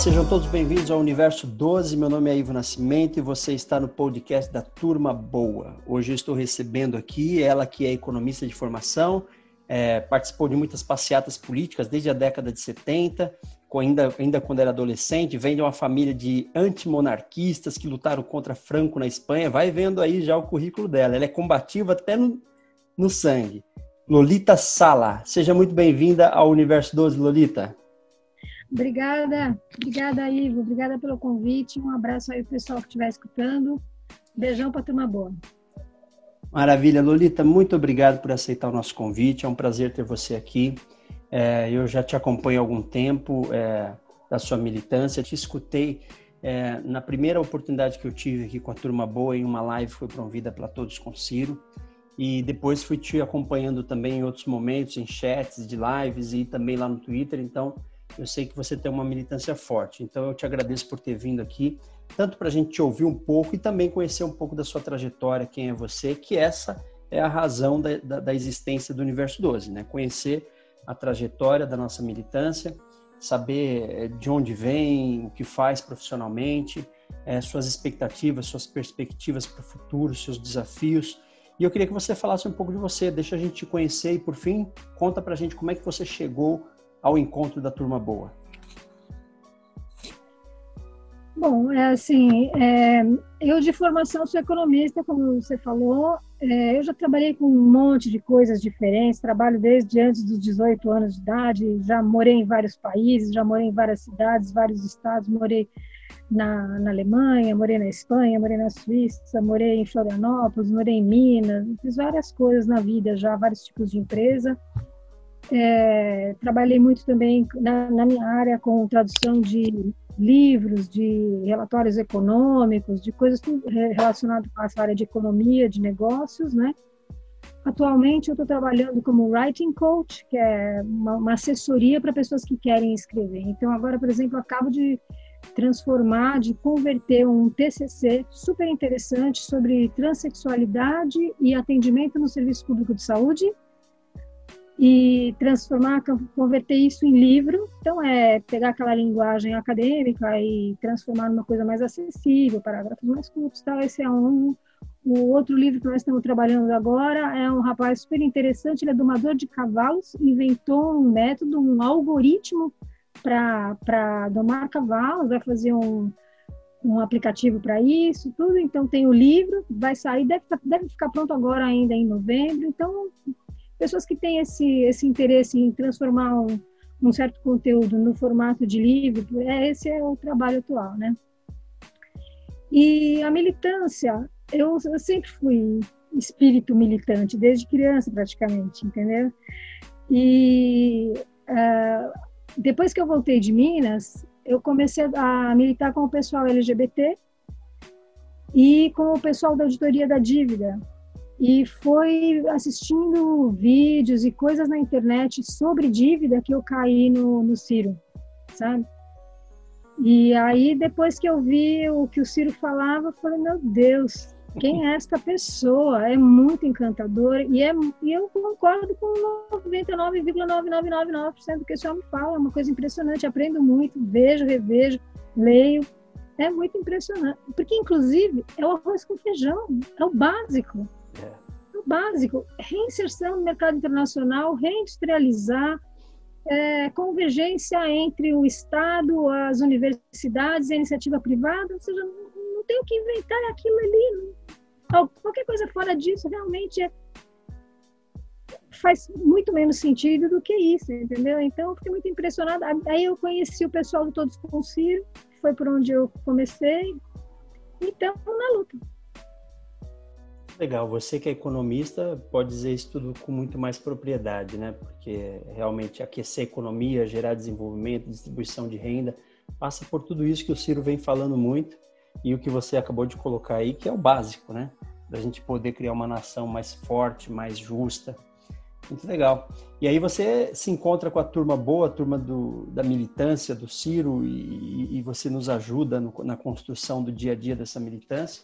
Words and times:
sejam 0.00 0.24
todos 0.24 0.46
bem-vindos 0.46 0.90
ao 0.90 0.98
Universo 0.98 1.46
12. 1.46 1.94
Meu 1.94 2.08
nome 2.08 2.30
é 2.30 2.34
Ivo 2.34 2.54
Nascimento 2.54 3.18
e 3.18 3.20
você 3.20 3.52
está 3.52 3.78
no 3.78 3.86
podcast 3.86 4.50
da 4.50 4.62
Turma 4.62 5.12
Boa. 5.12 5.76
Hoje 5.86 6.10
eu 6.10 6.14
estou 6.14 6.34
recebendo 6.34 6.96
aqui 6.96 7.42
ela 7.42 7.66
que 7.66 7.84
é 7.84 7.92
economista 7.92 8.46
de 8.46 8.54
formação, 8.54 9.26
é, 9.68 10.00
participou 10.00 10.48
de 10.48 10.56
muitas 10.56 10.82
passeatas 10.82 11.36
políticas 11.36 11.86
desde 11.86 12.08
a 12.08 12.14
década 12.14 12.50
de 12.50 12.58
70, 12.58 13.30
ainda, 13.78 14.14
ainda 14.18 14.40
quando 14.40 14.60
era 14.60 14.70
adolescente, 14.70 15.36
vem 15.36 15.54
de 15.54 15.60
uma 15.60 15.70
família 15.70 16.14
de 16.14 16.48
antimonarquistas 16.54 17.76
que 17.76 17.86
lutaram 17.86 18.22
contra 18.22 18.54
Franco 18.54 18.98
na 18.98 19.06
Espanha. 19.06 19.50
Vai 19.50 19.70
vendo 19.70 20.00
aí 20.00 20.22
já 20.22 20.34
o 20.34 20.44
currículo 20.44 20.88
dela. 20.88 21.14
Ela 21.14 21.26
é 21.26 21.28
combativa 21.28 21.92
até 21.92 22.16
no, 22.16 22.40
no 22.96 23.10
sangue. 23.10 23.62
Lolita 24.08 24.56
Sala, 24.56 25.20
seja 25.26 25.52
muito 25.52 25.74
bem-vinda 25.74 26.30
ao 26.30 26.48
Universo 26.48 26.96
12, 26.96 27.18
Lolita. 27.18 27.76
Obrigada, 28.72 29.60
obrigada, 29.74 30.30
Ivo. 30.30 30.60
Obrigada 30.60 30.98
pelo 30.98 31.18
convite. 31.18 31.80
Um 31.80 31.90
abraço 31.90 32.32
aí 32.32 32.44
pessoal 32.44 32.80
que 32.80 32.86
estiver 32.86 33.08
escutando. 33.08 33.82
Beijão 34.36 34.70
para 34.70 34.82
turma 34.82 35.06
boa. 35.06 35.34
Maravilha, 36.52 37.02
Lolita, 37.02 37.44
muito 37.44 37.76
obrigado 37.76 38.20
por 38.20 38.32
aceitar 38.32 38.68
o 38.68 38.72
nosso 38.72 38.94
convite. 38.94 39.46
É 39.46 39.48
um 39.48 39.54
prazer 39.54 39.92
ter 39.92 40.04
você 40.04 40.34
aqui. 40.34 40.74
É, 41.30 41.70
eu 41.70 41.86
já 41.86 42.02
te 42.02 42.16
acompanho 42.16 42.58
há 42.58 42.62
algum 42.62 42.82
tempo 42.82 43.52
é, 43.52 43.92
da 44.28 44.38
sua 44.38 44.56
militância. 44.56 45.22
Te 45.22 45.34
escutei 45.34 46.02
é, 46.42 46.80
na 46.80 47.00
primeira 47.00 47.40
oportunidade 47.40 47.98
que 47.98 48.06
eu 48.06 48.12
tive 48.12 48.44
aqui 48.44 48.58
com 48.58 48.70
a 48.70 48.74
turma 48.74 49.06
boa 49.06 49.36
em 49.36 49.44
uma 49.44 49.60
live 49.60 49.92
foi 49.92 50.08
promovida 50.08 50.50
pela 50.50 50.68
Todos 50.68 50.98
com 50.98 51.14
Ciro. 51.14 51.60
E 52.18 52.42
depois 52.42 52.82
fui 52.82 52.96
te 52.98 53.20
acompanhando 53.20 53.82
também 53.82 54.18
em 54.18 54.24
outros 54.24 54.46
momentos, 54.46 54.96
em 54.96 55.06
chats 55.06 55.66
de 55.66 55.76
lives 55.76 56.32
e 56.32 56.44
também 56.44 56.76
lá 56.76 56.88
no 56.88 56.98
Twitter. 56.98 57.40
Então, 57.40 57.74
eu 58.18 58.26
sei 58.26 58.46
que 58.46 58.56
você 58.56 58.76
tem 58.76 58.90
uma 58.90 59.04
militância 59.04 59.54
forte, 59.54 60.02
então 60.02 60.26
eu 60.26 60.34
te 60.34 60.44
agradeço 60.44 60.88
por 60.88 60.98
ter 60.98 61.14
vindo 61.14 61.40
aqui, 61.40 61.78
tanto 62.16 62.36
para 62.36 62.48
a 62.48 62.50
gente 62.50 62.70
te 62.70 62.82
ouvir 62.82 63.04
um 63.04 63.14
pouco 63.14 63.54
e 63.54 63.58
também 63.58 63.88
conhecer 63.90 64.24
um 64.24 64.32
pouco 64.32 64.54
da 64.54 64.64
sua 64.64 64.80
trajetória, 64.80 65.46
quem 65.46 65.68
é 65.68 65.72
você, 65.72 66.14
que 66.14 66.36
essa 66.36 66.84
é 67.10 67.20
a 67.20 67.28
razão 67.28 67.80
da, 67.80 67.96
da, 67.98 68.20
da 68.20 68.34
existência 68.34 68.94
do 68.94 69.02
Universo 69.02 69.42
12, 69.42 69.70
né? 69.70 69.84
Conhecer 69.84 70.46
a 70.86 70.94
trajetória 70.94 71.66
da 71.66 71.76
nossa 71.76 72.02
militância, 72.02 72.76
saber 73.18 73.90
eh, 73.90 74.08
de 74.08 74.30
onde 74.30 74.54
vem, 74.54 75.26
o 75.26 75.30
que 75.30 75.44
faz 75.44 75.80
profissionalmente, 75.80 76.86
é, 77.26 77.40
suas 77.40 77.66
expectativas, 77.66 78.46
suas 78.46 78.66
perspectivas 78.66 79.46
para 79.46 79.60
o 79.60 79.64
futuro, 79.64 80.14
seus 80.14 80.38
desafios. 80.38 81.20
E 81.58 81.64
eu 81.64 81.70
queria 81.70 81.86
que 81.86 81.92
você 81.92 82.14
falasse 82.14 82.48
um 82.48 82.52
pouco 82.52 82.72
de 82.72 82.78
você, 82.78 83.10
deixa 83.10 83.36
a 83.36 83.38
gente 83.38 83.54
te 83.54 83.66
conhecer 83.66 84.14
e, 84.14 84.18
por 84.18 84.34
fim, 84.34 84.70
conta 84.96 85.20
para 85.20 85.34
a 85.34 85.36
gente 85.36 85.54
como 85.54 85.70
é 85.70 85.74
que 85.74 85.84
você 85.84 86.04
chegou 86.04 86.66
ao 87.02 87.16
encontro 87.18 87.60
da 87.60 87.70
turma 87.70 87.98
boa? 87.98 88.32
Bom, 91.36 91.72
é 91.72 91.86
assim, 91.86 92.50
é, 92.54 93.02
eu 93.40 93.60
de 93.60 93.72
formação 93.72 94.26
sou 94.26 94.38
economista, 94.38 95.02
como 95.02 95.40
você 95.40 95.56
falou, 95.56 96.18
é, 96.38 96.76
eu 96.76 96.82
já 96.82 96.92
trabalhei 96.92 97.32
com 97.32 97.46
um 97.46 97.70
monte 97.70 98.10
de 98.10 98.18
coisas 98.18 98.60
diferentes, 98.60 99.20
trabalho 99.20 99.58
desde 99.58 100.00
antes 100.00 100.22
dos 100.22 100.38
18 100.38 100.90
anos 100.90 101.14
de 101.14 101.22
idade, 101.22 101.82
já 101.82 102.02
morei 102.02 102.34
em 102.34 102.44
vários 102.44 102.76
países, 102.76 103.32
já 103.32 103.42
morei 103.42 103.68
em 103.68 103.72
várias 103.72 104.02
cidades, 104.02 104.52
vários 104.52 104.84
estados, 104.84 105.30
morei 105.30 105.66
na, 106.30 106.78
na 106.78 106.90
Alemanha, 106.90 107.56
morei 107.56 107.78
na 107.78 107.88
Espanha, 107.88 108.38
morei 108.38 108.58
na 108.58 108.68
Suíça, 108.68 109.40
morei 109.40 109.80
em 109.80 109.86
Florianópolis, 109.86 110.70
morei 110.70 110.96
em 110.96 111.04
Minas, 111.04 111.66
fiz 111.80 111.96
várias 111.96 112.32
coisas 112.32 112.66
na 112.66 112.80
vida 112.80 113.16
já, 113.16 113.34
vários 113.36 113.64
tipos 113.64 113.90
de 113.90 113.98
empresa, 113.98 114.58
é, 115.50 116.34
trabalhei 116.40 116.78
muito 116.78 117.04
também 117.04 117.46
na, 117.54 117.90
na, 117.90 118.06
minha 118.06 118.24
área 118.24 118.58
com 118.58 118.86
tradução 118.86 119.40
de 119.40 119.92
livros, 120.18 120.88
de 120.88 121.42
relatórios 121.44 121.96
econômicos, 121.96 123.00
de 123.00 123.10
coisas 123.12 123.40
relacionadas 123.96 124.50
com 124.54 124.62
essa 124.62 124.82
área 124.82 124.94
de 124.94 125.04
economia, 125.04 125.68
de 125.68 125.80
negócios, 125.80 126.52
né? 126.52 126.72
Atualmente 127.64 128.28
eu 128.28 128.32
estou 128.32 128.46
trabalhando 128.46 129.02
como 129.02 129.28
writing 129.30 129.72
coach, 129.72 130.26
que 130.28 130.36
é 130.36 130.82
uma, 130.82 131.16
uma 131.16 131.32
assessoria 131.34 132.00
para 132.00 132.12
pessoas 132.12 132.42
que 132.42 132.56
querem 132.56 132.94
escrever. 132.94 133.42
Então 133.42 133.70
agora, 133.72 133.98
por 133.98 134.08
exemplo, 134.08 134.38
acabo 134.38 134.70
de 134.70 134.98
transformar, 135.54 136.38
de 136.38 136.54
converter 136.54 137.26
um 137.26 137.48
TCC 137.50 138.24
super 138.30 138.68
interessante 138.68 139.42
sobre 139.42 139.90
transexualidade 139.96 141.18
e 141.40 141.54
atendimento 141.54 142.18
no 142.18 142.28
serviço 142.28 142.66
público 142.66 142.94
de 142.94 143.02
saúde 143.02 143.50
e 144.82 145.36
transformar, 145.38 146.02
converter 146.34 146.74
isso 146.74 147.04
em 147.04 147.12
livro. 147.12 147.68
Então, 147.82 148.02
é 148.02 148.40
pegar 148.40 148.70
aquela 148.70 148.94
linguagem 148.94 149.54
acadêmica 149.54 150.40
e 150.40 150.74
transformar 150.80 151.28
numa 151.28 151.44
coisa 151.44 151.66
mais 151.66 151.82
acessível, 151.82 152.62
parágrafos 152.62 153.06
mais 153.06 153.28
curtos. 153.28 153.60
Tal. 153.60 153.78
Esse 153.80 154.02
é 154.02 154.08
um. 154.08 154.56
O 155.04 155.32
outro 155.32 155.54
livro 155.54 155.80
que 155.80 155.86
nós 155.86 155.96
estamos 155.96 156.22
trabalhando 156.22 156.70
agora 156.72 157.38
é 157.38 157.50
um 157.50 157.60
rapaz 157.60 158.02
super 158.02 158.20
interessante, 158.20 158.82
ele 158.82 158.90
é 158.90 158.94
domador 158.94 159.34
de 159.34 159.46
cavalos, 159.46 160.14
inventou 160.20 160.98
um 160.98 161.10
método, 161.10 161.58
um 161.58 161.82
algoritmo 161.82 162.72
para 163.22 164.28
domar 164.30 164.68
cavalos, 164.68 165.28
vai 165.28 165.40
fazer 165.40 165.72
um, 165.72 166.12
um 166.84 167.00
aplicativo 167.00 167.60
para 167.60 167.80
isso, 167.80 168.32
tudo. 168.36 168.58
Então 168.58 168.86
tem 168.86 169.06
o 169.06 169.12
livro, 169.12 169.64
vai 169.70 169.94
sair, 169.94 170.26
deve, 170.26 170.44
deve 170.64 170.88
ficar 170.88 171.10
pronto 171.10 171.32
agora 171.32 171.66
ainda 171.66 171.94
em 171.94 172.06
novembro. 172.06 172.66
Então 172.66 173.08
pessoas 173.80 174.04
que 174.04 174.14
têm 174.14 174.38
esse, 174.38 174.82
esse 174.82 175.06
interesse 175.06 175.58
em 175.58 175.72
transformar 175.72 176.38
um, 176.38 176.60
um 177.02 177.10
certo 177.10 177.40
conteúdo 177.40 177.96
no 177.96 178.14
formato 178.14 178.66
de 178.66 178.78
livro, 178.80 179.40
é, 179.40 179.70
esse 179.70 179.88
é 179.88 180.02
o 180.02 180.14
trabalho 180.14 180.58
atual, 180.58 180.96
né? 180.98 181.16
E 182.70 183.22
a 183.22 183.30
militância, 183.30 184.28
eu, 184.52 184.76
eu 184.84 184.98
sempre 184.98 185.30
fui 185.30 185.80
espírito 186.12 186.74
militante, 186.74 187.38
desde 187.38 187.66
criança 187.66 188.10
praticamente, 188.10 188.86
entendeu? 188.86 189.32
E 190.10 191.14
uh, 191.48 192.12
depois 192.58 192.92
que 192.92 193.00
eu 193.00 193.06
voltei 193.06 193.40
de 193.40 193.50
Minas, 193.50 194.26
eu 194.44 194.60
comecei 194.60 195.08
a 195.14 195.54
militar 195.54 195.94
com 195.94 196.04
o 196.04 196.10
pessoal 196.10 196.46
LGBT 196.46 197.16
e 198.54 198.92
com 198.94 199.14
o 199.14 199.20
pessoal 199.20 199.56
da 199.56 199.64
auditoria 199.64 200.06
da 200.06 200.18
dívida, 200.18 200.78
e 201.40 201.64
foi 201.64 202.46
assistindo 202.50 203.50
vídeos 203.52 204.24
e 204.24 204.30
coisas 204.30 204.68
na 204.68 204.78
internet 204.78 205.42
sobre 205.42 205.88
dívida 205.88 206.42
que 206.42 206.54
eu 206.54 206.62
caí 206.62 207.08
no, 207.08 207.42
no 207.42 207.56
Ciro, 207.56 207.98
sabe? 208.52 208.84
E 209.98 210.34
aí, 210.34 210.74
depois 210.74 211.18
que 211.18 211.28
eu 211.28 211.40
vi 211.40 211.88
o 211.88 212.06
que 212.06 212.20
o 212.20 212.26
Ciro 212.26 212.52
falava, 212.52 213.08
eu 213.08 213.12
falei, 213.12 213.38
meu 213.38 213.58
Deus, 213.58 214.34
quem 214.58 214.86
é 214.86 214.94
esta 214.94 215.18
pessoa? 215.18 216.08
É 216.08 216.16
muito 216.16 216.66
encantador 216.66 217.40
e, 217.40 217.62
é, 217.62 217.72
e 218.02 218.12
eu 218.12 218.28
concordo 218.28 218.94
com 218.96 219.12
99,9999% 219.52 221.58
do 221.58 221.64
que 221.64 221.72
esse 221.72 221.88
homem 221.88 222.02
fala. 222.10 222.36
É 222.36 222.38
uma 222.38 222.50
coisa 222.50 222.70
impressionante. 222.70 223.26
Aprendo 223.26 223.62
muito, 223.62 223.94
vejo, 223.96 224.44
revejo, 224.44 224.98
leio. 225.36 225.86
É 226.38 226.50
muito 226.50 226.76
impressionante. 226.78 227.38
Porque, 227.54 227.74
inclusive, 227.74 228.44
é 228.56 228.66
o 228.66 228.72
arroz 228.72 229.04
com 229.04 229.16
feijão, 229.18 229.66
é 229.98 230.04
o 230.04 230.10
básico. 230.10 230.88
É. 231.22 231.78
O 231.78 231.82
básico, 231.86 232.46
reinserção 232.58 233.36
no 233.36 233.42
mercado 233.42 233.76
internacional, 233.76 234.54
reindustrializar, 234.54 235.80
é, 236.46 236.90
convergência 236.90 237.88
entre 237.88 238.34
o 238.34 238.44
Estado, 238.44 239.28
as 239.28 239.60
universidades 239.60 240.70
a 240.70 240.74
iniciativa 240.74 241.20
privada, 241.20 241.72
ou 241.72 241.80
seja, 241.80 242.00
não, 242.00 242.30
não 242.54 242.64
tem 242.64 242.78
o 242.80 242.84
que 242.84 242.94
inventar 242.94 243.38
aquilo 243.50 243.78
ali. 243.78 244.34
Não. 244.92 245.08
Qualquer 245.08 245.44
coisa 245.44 245.68
fora 245.68 245.94
disso 245.94 246.28
realmente 246.28 246.82
é, 246.82 246.90
faz 248.80 249.08
muito 249.14 249.52
menos 249.52 249.78
sentido 249.78 250.28
do 250.28 250.40
que 250.40 250.54
isso, 250.54 250.92
entendeu? 250.92 251.40
Então, 251.40 251.70
eu 251.70 251.76
fiquei 251.76 251.92
muito 251.92 252.08
impressionada. 252.08 252.66
Aí 252.88 253.04
eu 253.04 253.16
conheci 253.16 253.64
o 253.64 253.70
pessoal 253.70 254.04
do 254.04 254.12
Todos 254.12 254.36
com 254.36 254.62
Ciro, 254.62 255.04
foi 255.40 255.54
por 255.54 255.68
onde 255.68 255.92
eu 255.92 256.10
comecei, 256.24 256.94
então, 257.80 258.14
na 258.26 258.58
luta. 258.58 258.76
Legal, 260.60 260.86
você 260.86 261.18
que 261.18 261.26
é 261.26 261.32
economista 261.32 262.22
pode 262.30 262.50
dizer 262.50 262.74
isso 262.74 262.90
tudo 262.90 263.14
com 263.20 263.32
muito 263.32 263.58
mais 263.58 263.78
propriedade, 263.78 264.58
né? 264.58 264.72
Porque 264.72 265.40
realmente 265.54 266.02
aquecer 266.02 266.44
a 266.44 266.46
economia, 266.46 267.06
gerar 267.06 267.32
desenvolvimento, 267.32 268.10
distribuição 268.10 268.68
de 268.68 268.76
renda, 268.76 269.16
passa 269.58 269.86
por 269.86 270.02
tudo 270.02 270.26
isso 270.26 270.44
que 270.44 270.52
o 270.52 270.56
Ciro 270.56 270.82
vem 270.82 270.98
falando 270.98 271.34
muito 271.34 271.78
e 272.22 272.34
o 272.34 272.38
que 272.38 272.50
você 272.50 272.76
acabou 272.76 273.06
de 273.06 273.16
colocar 273.16 273.54
aí, 273.54 273.72
que 273.72 273.88
é 273.88 273.92
o 273.92 273.96
básico, 273.96 274.52
né? 274.52 274.70
Da 275.08 275.18
gente 275.18 275.40
poder 275.40 275.72
criar 275.72 275.92
uma 275.92 276.06
nação 276.06 276.46
mais 276.46 276.74
forte, 276.74 277.32
mais 277.32 277.58
justa. 277.58 278.14
Muito 278.90 279.06
legal. 279.06 279.48
E 279.80 279.88
aí 279.88 279.98
você 279.98 280.50
se 280.54 280.70
encontra 280.70 281.10
com 281.10 281.18
a 281.18 281.24
turma 281.24 281.56
boa, 281.56 281.86
a 281.86 281.90
turma 281.90 282.18
do, 282.18 282.66
da 282.66 282.82
militância 282.82 283.54
do 283.54 283.66
Ciro, 283.66 284.22
e, 284.22 284.98
e 284.98 285.00
você 285.00 285.30
nos 285.30 285.48
ajuda 285.48 285.98
no, 285.98 286.12
na 286.22 286.36
construção 286.36 287.02
do 287.02 287.10
dia 287.10 287.32
a 287.32 287.34
dia 287.34 287.56
dessa 287.56 287.80
militância 287.80 288.42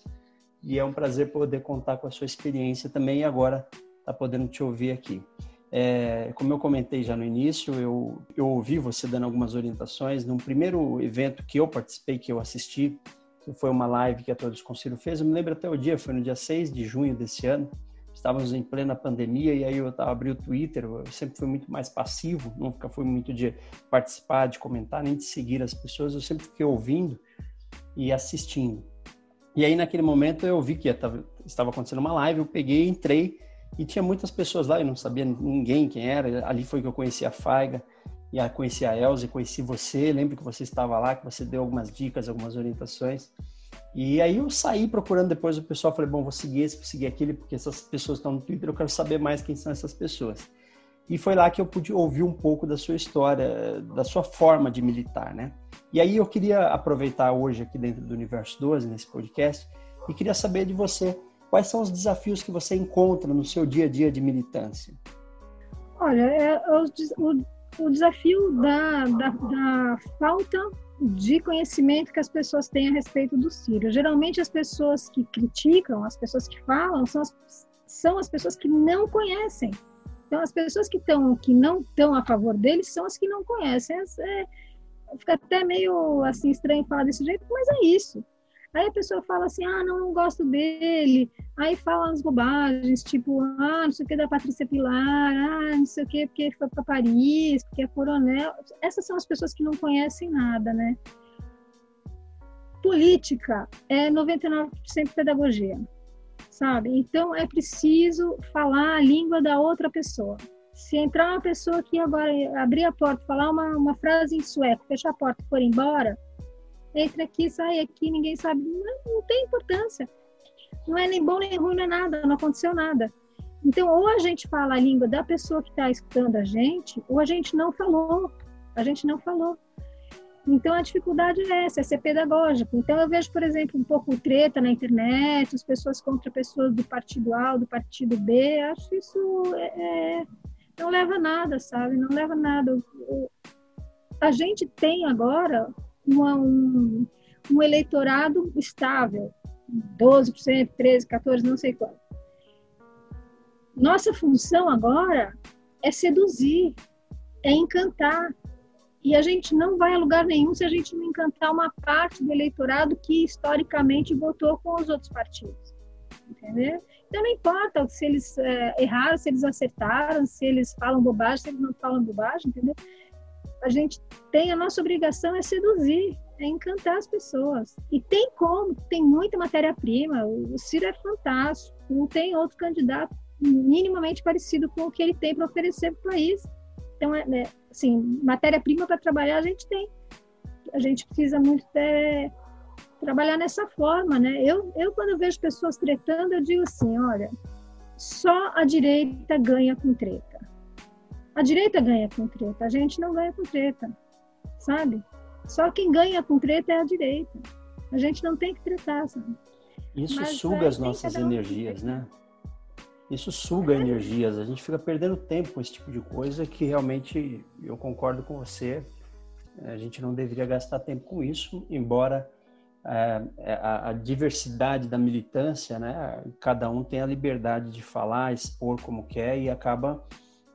e 0.63 0.79
é 0.79 0.85
um 0.85 0.93
prazer 0.93 1.33
poder 1.33 1.63
contar 1.63 1.97
com 1.99 2.07
a 2.07 2.11
sua 2.11 2.25
experiência 2.25 2.91
também 2.91 3.21
e 3.21 3.25
agora 3.25 3.67
tá 4.05 4.13
podendo 4.13 4.49
te 4.49 4.63
ouvir 4.63 4.93
aqui. 4.93 5.23
É, 5.71 6.33
como 6.35 6.53
eu 6.53 6.59
comentei 6.59 7.03
já 7.03 7.17
no 7.17 7.25
início, 7.25 7.75
eu, 7.75 8.23
eu 8.37 8.49
ouvi 8.49 8.79
você 8.79 9.07
dando 9.07 9.25
algumas 9.25 9.55
orientações. 9.55 10.25
Num 10.25 10.37
primeiro 10.37 11.01
evento 11.03 11.45
que 11.45 11.59
eu 11.59 11.67
participei, 11.67 12.19
que 12.19 12.33
eu 12.33 12.39
assisti, 12.39 12.99
que 13.43 13.53
foi 13.53 13.71
uma 13.71 13.87
live 13.87 14.23
que 14.23 14.31
a 14.31 14.35
Todos 14.35 14.63
Conselho 14.63 14.97
fez, 14.97 15.21
eu 15.21 15.27
me 15.27 15.33
lembro 15.33 15.53
até 15.53 15.69
o 15.69 15.77
dia, 15.77 15.99
foi 15.99 16.15
no 16.15 16.23
dia 16.23 16.35
6 16.35 16.73
de 16.73 16.85
junho 16.85 17.15
desse 17.15 17.47
ano. 17.47 17.71
Estávamos 18.13 18.55
em 18.55 18.63
plena 18.63 18.95
pandemia 18.95 19.55
e 19.55 19.63
aí 19.63 19.77
eu 19.77 19.93
abri 19.99 20.31
o 20.31 20.35
Twitter, 20.35 20.85
eu 20.85 21.05
sempre 21.13 21.37
fui 21.37 21.47
muito 21.47 21.71
mais 21.71 21.91
passivo, 21.91 22.51
nunca 22.57 22.89
fui 22.89 23.05
muito 23.05 23.33
de 23.33 23.55
participar, 23.91 24.47
de 24.47 24.59
comentar, 24.59 25.03
nem 25.03 25.15
de 25.15 25.23
seguir 25.23 25.63
as 25.63 25.75
pessoas, 25.75 26.15
eu 26.15 26.21
sempre 26.23 26.47
fiquei 26.47 26.65
ouvindo 26.65 27.21
e 27.95 28.11
assistindo. 28.11 28.83
E 29.57 29.65
aí 29.65 29.75
naquele 29.75 30.03
momento 30.03 30.47
eu 30.47 30.61
vi 30.61 30.77
que 30.77 30.89
estava 30.89 31.71
acontecendo 31.71 31.99
uma 31.99 32.13
live, 32.13 32.41
eu 32.41 32.47
peguei, 32.47 32.87
entrei 32.87 33.39
e 33.79 33.85
tinha 33.85 34.03
muitas 34.03 34.31
pessoas 34.31 34.67
lá, 34.67 34.79
eu 34.81 34.87
não 34.87 34.95
sabia 34.95 35.25
ninguém 35.25 35.89
quem 35.89 36.09
era. 36.09 36.47
Ali 36.47 36.63
foi 36.63 36.83
que 36.83 36.87
eu 36.87 36.93
conheci 36.93 37.25
a 37.25 37.31
Faiga, 37.31 37.83
e 38.33 38.41
a, 38.41 38.49
conheci 38.49 38.85
a 38.85 38.97
Elza, 38.97 39.27
conheci 39.29 39.63
você. 39.63 40.13
Lembro 40.13 40.37
que 40.37 40.45
você 40.45 40.63
estava 40.63 40.99
lá, 40.99 41.15
que 41.15 41.25
você 41.25 41.45
deu 41.45 41.63
algumas 41.63 41.91
dicas, 41.91 42.29
algumas 42.29 42.57
orientações. 42.57 43.31
E 43.95 44.21
aí 44.21 44.37
eu 44.37 44.51
saí 44.51 44.87
procurando 44.87 45.29
depois 45.29 45.57
o 45.57 45.63
pessoal, 45.63 45.95
falei, 45.95 46.11
bom, 46.11 46.23
vou 46.23 46.33
seguir 46.33 46.63
esse, 46.63 46.77
vou 46.77 46.85
seguir 46.85 47.07
aquele, 47.07 47.33
porque 47.33 47.55
essas 47.55 47.81
pessoas 47.81 48.19
estão 48.19 48.33
no 48.33 48.41
Twitter, 48.41 48.69
eu 48.69 48.75
quero 48.75 48.91
saber 48.91 49.19
mais 49.19 49.41
quem 49.41 49.57
são 49.57 49.73
essas 49.73 49.95
pessoas. 49.95 50.51
E 51.09 51.17
foi 51.17 51.35
lá 51.35 51.49
que 51.51 51.61
eu 51.61 51.67
pude 51.67 51.93
ouvir 51.93 52.23
um 52.23 52.33
pouco 52.33 52.67
da 52.67 52.77
sua 52.77 52.97
história, 52.97 53.81
da 53.95 54.03
sua 54.03 54.25
forma 54.25 54.71
de 54.71 54.83
militar, 54.83 55.35
né? 55.35 55.53
E 55.93 56.01
aí 56.01 56.17
eu 56.17 56.27
queria 56.27 56.69
aproveitar 56.69 57.33
hoje 57.33 57.63
aqui 57.63 57.79
dentro 57.79 58.03
do 58.03 58.13
Universo 58.13 58.61
12, 58.61 58.89
nesse 58.89 59.07
podcast, 59.11 59.69
e 60.09 60.15
queria 60.15 60.35
saber 60.35 60.65
de 60.65 60.73
você 60.73 61.17
Quais 61.51 61.69
são 61.69 61.81
os 61.83 61.91
desafios 61.91 62.43
que 62.43 62.51
você 62.51 62.75
encontra 62.75 63.33
no 63.33 63.45
seu 63.45 63.65
dia 63.65 63.87
a 63.87 63.89
dia 63.89 64.11
de 64.11 64.21
militância? 64.21 64.95
Olha, 65.99 66.23
é, 66.23 66.63
o, 66.69 66.85
o, 67.19 67.87
o 67.87 67.91
desafio 67.91 68.53
da, 68.61 69.05
da, 69.05 69.31
da, 69.31 69.97
falta 70.19 70.59
de 71.01 71.41
conhecimento 71.41 72.13
que 72.13 72.21
as 72.21 72.29
pessoas 72.29 72.69
têm 72.69 72.89
a 72.89 72.93
respeito 72.93 73.37
do 73.37 73.51
Sírio. 73.51 73.91
Geralmente, 73.91 74.41
as 74.41 74.49
pessoas 74.49 75.09
que 75.09 75.25
criticam, 75.25 76.05
as 76.05 76.17
pessoas 76.17 76.49
que 76.49 76.61
falam, 76.65 77.07
são 77.07 77.23
as, 77.23 77.35
são 77.87 78.19
as 78.19 78.29
pessoas 78.29 78.57
que 78.57 78.69
não 78.69 79.09
conhecem. 79.09 79.71
Então, 80.27 80.41
as 80.41 80.53
pessoas 80.53 80.89
que, 80.89 80.99
estão 80.99 81.37
que 81.37 81.55
não 81.55 81.81
estão 81.81 82.15
a 82.15 82.25
favor 82.25 82.57
deles 82.57 82.89
são 82.89 83.07
as 83.07 83.17
que 83.17 83.29
não 83.29 83.45
conhecem. 83.45 83.97
É, 83.97 84.45
fica 85.19 85.35
até 85.35 85.65
meio 85.65 86.23
assim 86.25 86.51
estranho 86.51 86.85
falar 86.85 87.05
desse 87.05 87.25
jeito, 87.25 87.45
mas 87.49 87.69
é 87.69 87.87
isso. 87.87 88.25
Aí 88.75 88.89
a 88.89 88.93
pessoa 88.93 89.23
fala 89.23 89.47
assim, 89.47 89.65
ah, 89.65 89.83
não, 89.85 89.99
não 90.01 90.13
gosto 90.13 90.45
dele. 90.45 91.31
Aí 91.57 91.77
fala 91.77 92.11
as 92.11 92.21
bobagens, 92.21 93.03
tipo, 93.03 93.41
ah, 93.41 93.85
não 93.85 93.93
sei 93.93 94.05
o 94.05 94.09
que 94.09 94.17
da 94.17 94.29
Patrícia 94.29 94.67
Pilar, 94.67 95.33
ah, 95.35 95.77
não 95.77 95.87
sei 95.87 96.05
o 96.05 96.07
que 96.07 96.27
porque 96.27 96.51
foi 96.59 96.69
para 96.69 96.85
Paris, 96.85 97.65
porque 97.65 97.85
é 97.85 97.87
coronel. 97.87 98.53
Essas 98.83 99.07
são 99.07 99.17
as 99.17 99.25
pessoas 99.25 99.55
que 99.55 99.63
não 99.63 99.73
conhecem 99.73 100.29
nada, 100.29 100.75
né? 100.75 100.95
Política 102.83 103.67
é 103.89 104.11
99% 104.11 104.71
pedagogia, 105.15 105.81
sabe? 106.57 106.91
Então 106.99 107.35
é 107.35 107.47
preciso 107.47 108.37
falar 108.53 108.97
a 108.97 109.01
língua 109.01 109.43
da 109.43 109.61
outra 109.61 109.91
pessoa. 109.91 110.37
Se 110.73 110.97
entrar 110.97 111.33
uma 111.33 111.41
pessoa 111.41 111.83
que 111.83 111.99
agora 111.99 112.31
abrir 112.63 112.85
a 112.85 112.93
porta, 112.93 113.25
falar 113.27 113.51
uma, 113.51 113.77
uma 113.77 113.95
frase 113.97 114.37
em 114.37 114.43
sueco, 114.43 114.85
fechar 114.87 115.11
a 115.11 115.15
porta 115.15 115.43
e 115.43 115.49
for 115.49 115.61
embora, 115.61 116.19
entra 116.95 117.25
aqui, 117.25 117.49
sai 117.49 117.81
aqui, 117.81 118.11
ninguém 118.11 118.37
sabe. 118.37 118.61
Não, 118.61 119.15
não 119.15 119.23
tem 119.23 119.45
importância. 119.45 120.09
Não 120.87 120.99
é 120.99 121.09
nem 121.09 121.25
bom 121.25 121.39
nem 121.39 121.57
ruim, 121.57 121.77
não 121.77 121.85
é 121.85 121.87
nada, 121.87 122.23
não 122.23 122.37
aconteceu 122.37 122.75
nada. 122.75 123.13
Então, 123.65 123.89
ou 123.89 124.09
a 124.09 124.19
gente 124.19 124.49
fala 124.49 124.75
a 124.75 124.81
língua 124.81 125.09
da 125.09 125.25
pessoa 125.25 125.63
que 125.63 125.71
está 125.71 125.91
escutando 125.91 126.37
a 126.37 126.45
gente, 126.45 127.03
ou 127.09 127.21
a 127.21 127.25
gente 127.25 127.57
não 127.57 127.73
falou. 127.73 128.31
A 128.77 128.85
gente 128.85 129.07
não 129.07 129.19
falou. 129.19 129.57
Então, 130.47 130.75
a 130.75 130.83
dificuldade 130.83 131.41
é 131.41 131.65
essa, 131.65 131.81
é 131.81 131.83
ser 131.83 131.99
pedagógico. 131.99 132.77
Então, 132.77 132.99
eu 133.01 133.09
vejo, 133.09 133.33
por 133.33 133.43
exemplo, 133.43 133.81
um 133.81 133.83
pouco 133.83 134.17
treta 134.17 134.61
na 134.61 134.71
internet, 134.71 135.55
as 135.55 135.65
pessoas 135.65 136.01
contra 136.01 136.31
pessoas 136.31 136.73
do 136.73 136.85
partido 136.85 137.35
A 137.35 137.57
do 137.57 137.67
partido 137.67 138.17
B. 138.17 138.61
Acho 138.61 138.95
isso 138.95 139.55
é, 139.57 140.21
é 140.21 140.27
não 140.79 140.91
leva 140.91 141.15
a 141.15 141.19
nada, 141.19 141.59
sabe? 141.59 141.97
Não 141.97 142.09
leva 142.09 142.35
a 142.35 142.37
nada. 142.37 142.79
A 144.21 144.31
gente 144.31 144.67
tem 144.67 145.05
agora 145.07 145.69
uma, 146.07 146.35
um, 146.35 147.07
um 147.51 147.63
eleitorado 147.63 148.53
estável, 148.57 149.33
12%, 149.99 150.71
13%, 150.79 151.07
14%, 151.07 151.43
não 151.43 151.57
sei 151.57 151.73
quanto. 151.73 151.99
Nossa 153.75 154.13
função 154.15 154.69
agora 154.69 155.37
é 155.83 155.91
seduzir, 155.91 156.75
é 157.43 157.51
encantar. 157.51 158.35
E 159.07 159.15
a 159.15 159.23
gente 159.23 159.55
não 159.55 159.79
vai 159.79 159.95
a 159.95 159.99
lugar 159.99 160.25
nenhum 160.27 160.53
se 160.53 160.65
a 160.65 160.69
gente 160.69 160.97
não 160.97 161.05
encantar 161.05 161.53
uma 161.53 161.73
parte 161.81 162.25
do 162.25 162.33
eleitorado 162.33 162.97
que 162.97 163.23
historicamente 163.23 164.13
votou 164.17 164.59
com 164.59 164.75
os 164.75 164.89
outros 164.89 165.09
partidos. 165.09 165.77
Entendeu? 166.29 166.83
Então 167.07 167.23
não 167.23 167.31
importa 167.31 167.89
se 167.89 168.05
eles 168.05 168.37
é, 168.37 168.75
erraram, 168.83 169.17
se 169.17 169.29
eles 169.29 169.45
acertaram, 169.45 170.27
se 170.27 170.45
eles 170.45 170.75
falam 170.75 171.01
bobagem, 171.01 171.37
se 171.37 171.49
eles 171.51 171.61
não 171.61 171.73
falam 171.75 172.03
bobagem, 172.03 172.49
entendeu? 172.49 172.75
a 173.63 173.69
gente 173.69 174.01
tem, 174.33 174.51
a 174.51 174.57
nossa 174.57 174.81
obrigação 174.81 175.37
é 175.37 175.43
seduzir, 175.43 176.19
é 176.41 176.47
encantar 176.47 176.97
as 176.97 177.07
pessoas. 177.07 177.77
E 177.93 178.01
tem 178.01 178.29
como, 178.37 178.75
tem 178.91 179.03
muita 179.03 179.39
matéria-prima, 179.39 180.25
o 180.27 180.59
Ciro 180.59 180.87
é 180.87 180.93
fantástico, 180.93 181.77
não 181.89 182.09
tem 182.09 182.37
outro 182.37 182.57
candidato 182.57 183.15
minimamente 183.41 184.21
parecido 184.23 184.69
com 184.69 184.83
o 184.83 184.91
que 184.91 185.03
ele 185.03 185.15
tem 185.15 185.33
para 185.33 185.47
oferecer 185.47 185.93
para 185.93 186.01
o 186.01 186.13
país. 186.13 186.43
Então, 186.97 187.15
é, 187.15 187.21
é 187.21 187.49
assim, 187.71 188.21
matéria-prima 188.23 188.87
para 188.87 188.99
trabalhar 188.99 189.39
a 189.39 189.43
gente 189.43 189.67
tem. 189.69 189.89
A 190.73 190.79
gente 190.79 191.07
precisa 191.07 191.39
muito 191.39 191.65
ter, 191.73 192.33
trabalhar 193.01 193.37
nessa 193.37 193.67
forma, 193.69 194.19
né? 194.19 194.43
Eu, 194.43 194.73
eu, 194.77 194.93
quando 194.93 195.11
eu 195.11 195.19
vejo 195.19 195.41
pessoas 195.41 195.77
tretando, 195.77 196.35
eu 196.35 196.43
digo 196.43 196.63
assim, 196.63 196.99
olha, 196.99 197.31
só 197.97 198.51
a 198.55 198.65
direita 198.65 199.39
ganha 199.39 199.77
com 199.77 199.95
treta 199.95 200.37
a 201.37 201.43
direita 201.43 201.81
ganha 201.83 202.09
com 202.09 202.27
treta, 202.27 202.65
a 202.65 202.69
gente 202.71 202.99
não 202.99 203.13
ganha 203.13 203.31
com 203.31 203.43
treta, 203.43 203.91
sabe? 204.59 205.05
Só 205.47 205.71
quem 205.71 205.93
ganha 205.93 206.23
com 206.23 206.39
treta 206.39 206.73
é 206.73 206.81
a 206.81 206.85
direita. 206.85 207.39
A 207.93 207.99
gente 207.99 208.25
não 208.25 208.37
tem 208.37 208.55
que 208.55 208.63
tretar, 208.63 209.07
sabe? 209.07 209.37
Isso 209.95 210.17
Mas, 210.17 210.31
suga 210.31 210.65
é, 210.65 210.69
as 210.69 210.79
nossas 210.79 211.15
energias, 211.15 211.83
né? 211.83 212.07
Isso 213.11 213.31
suga 213.31 213.75
energias. 213.75 214.37
A 214.39 214.45
gente 214.45 214.63
fica 214.63 214.79
perdendo 214.79 215.17
tempo 215.17 215.53
com 215.53 215.61
esse 215.61 215.73
tipo 215.73 215.91
de 215.91 216.01
coisa 216.01 216.45
que 216.45 216.65
realmente 216.65 217.45
eu 217.63 217.77
concordo 217.77 218.23
com 218.23 218.39
você. 218.39 218.85
A 219.63 219.77
gente 219.77 220.03
não 220.03 220.13
deveria 220.13 220.45
gastar 220.45 220.81
tempo 220.81 221.05
com 221.05 221.23
isso, 221.23 221.67
embora 221.71 222.29
é 223.39 223.55
a, 223.55 223.89
a, 223.89 223.93
diversidade 223.93 224.87
da 224.87 224.97
militância, 224.97 225.77
né? 225.77 226.23
Cada 226.41 226.71
um 226.71 226.85
tem 226.85 227.01
a 227.01 227.07
liberdade 227.07 227.71
de 227.71 227.83
falar, 227.83 228.33
expor 228.33 228.81
como 228.81 229.07
quer 229.07 229.39
e 229.39 229.51
acaba 229.51 230.05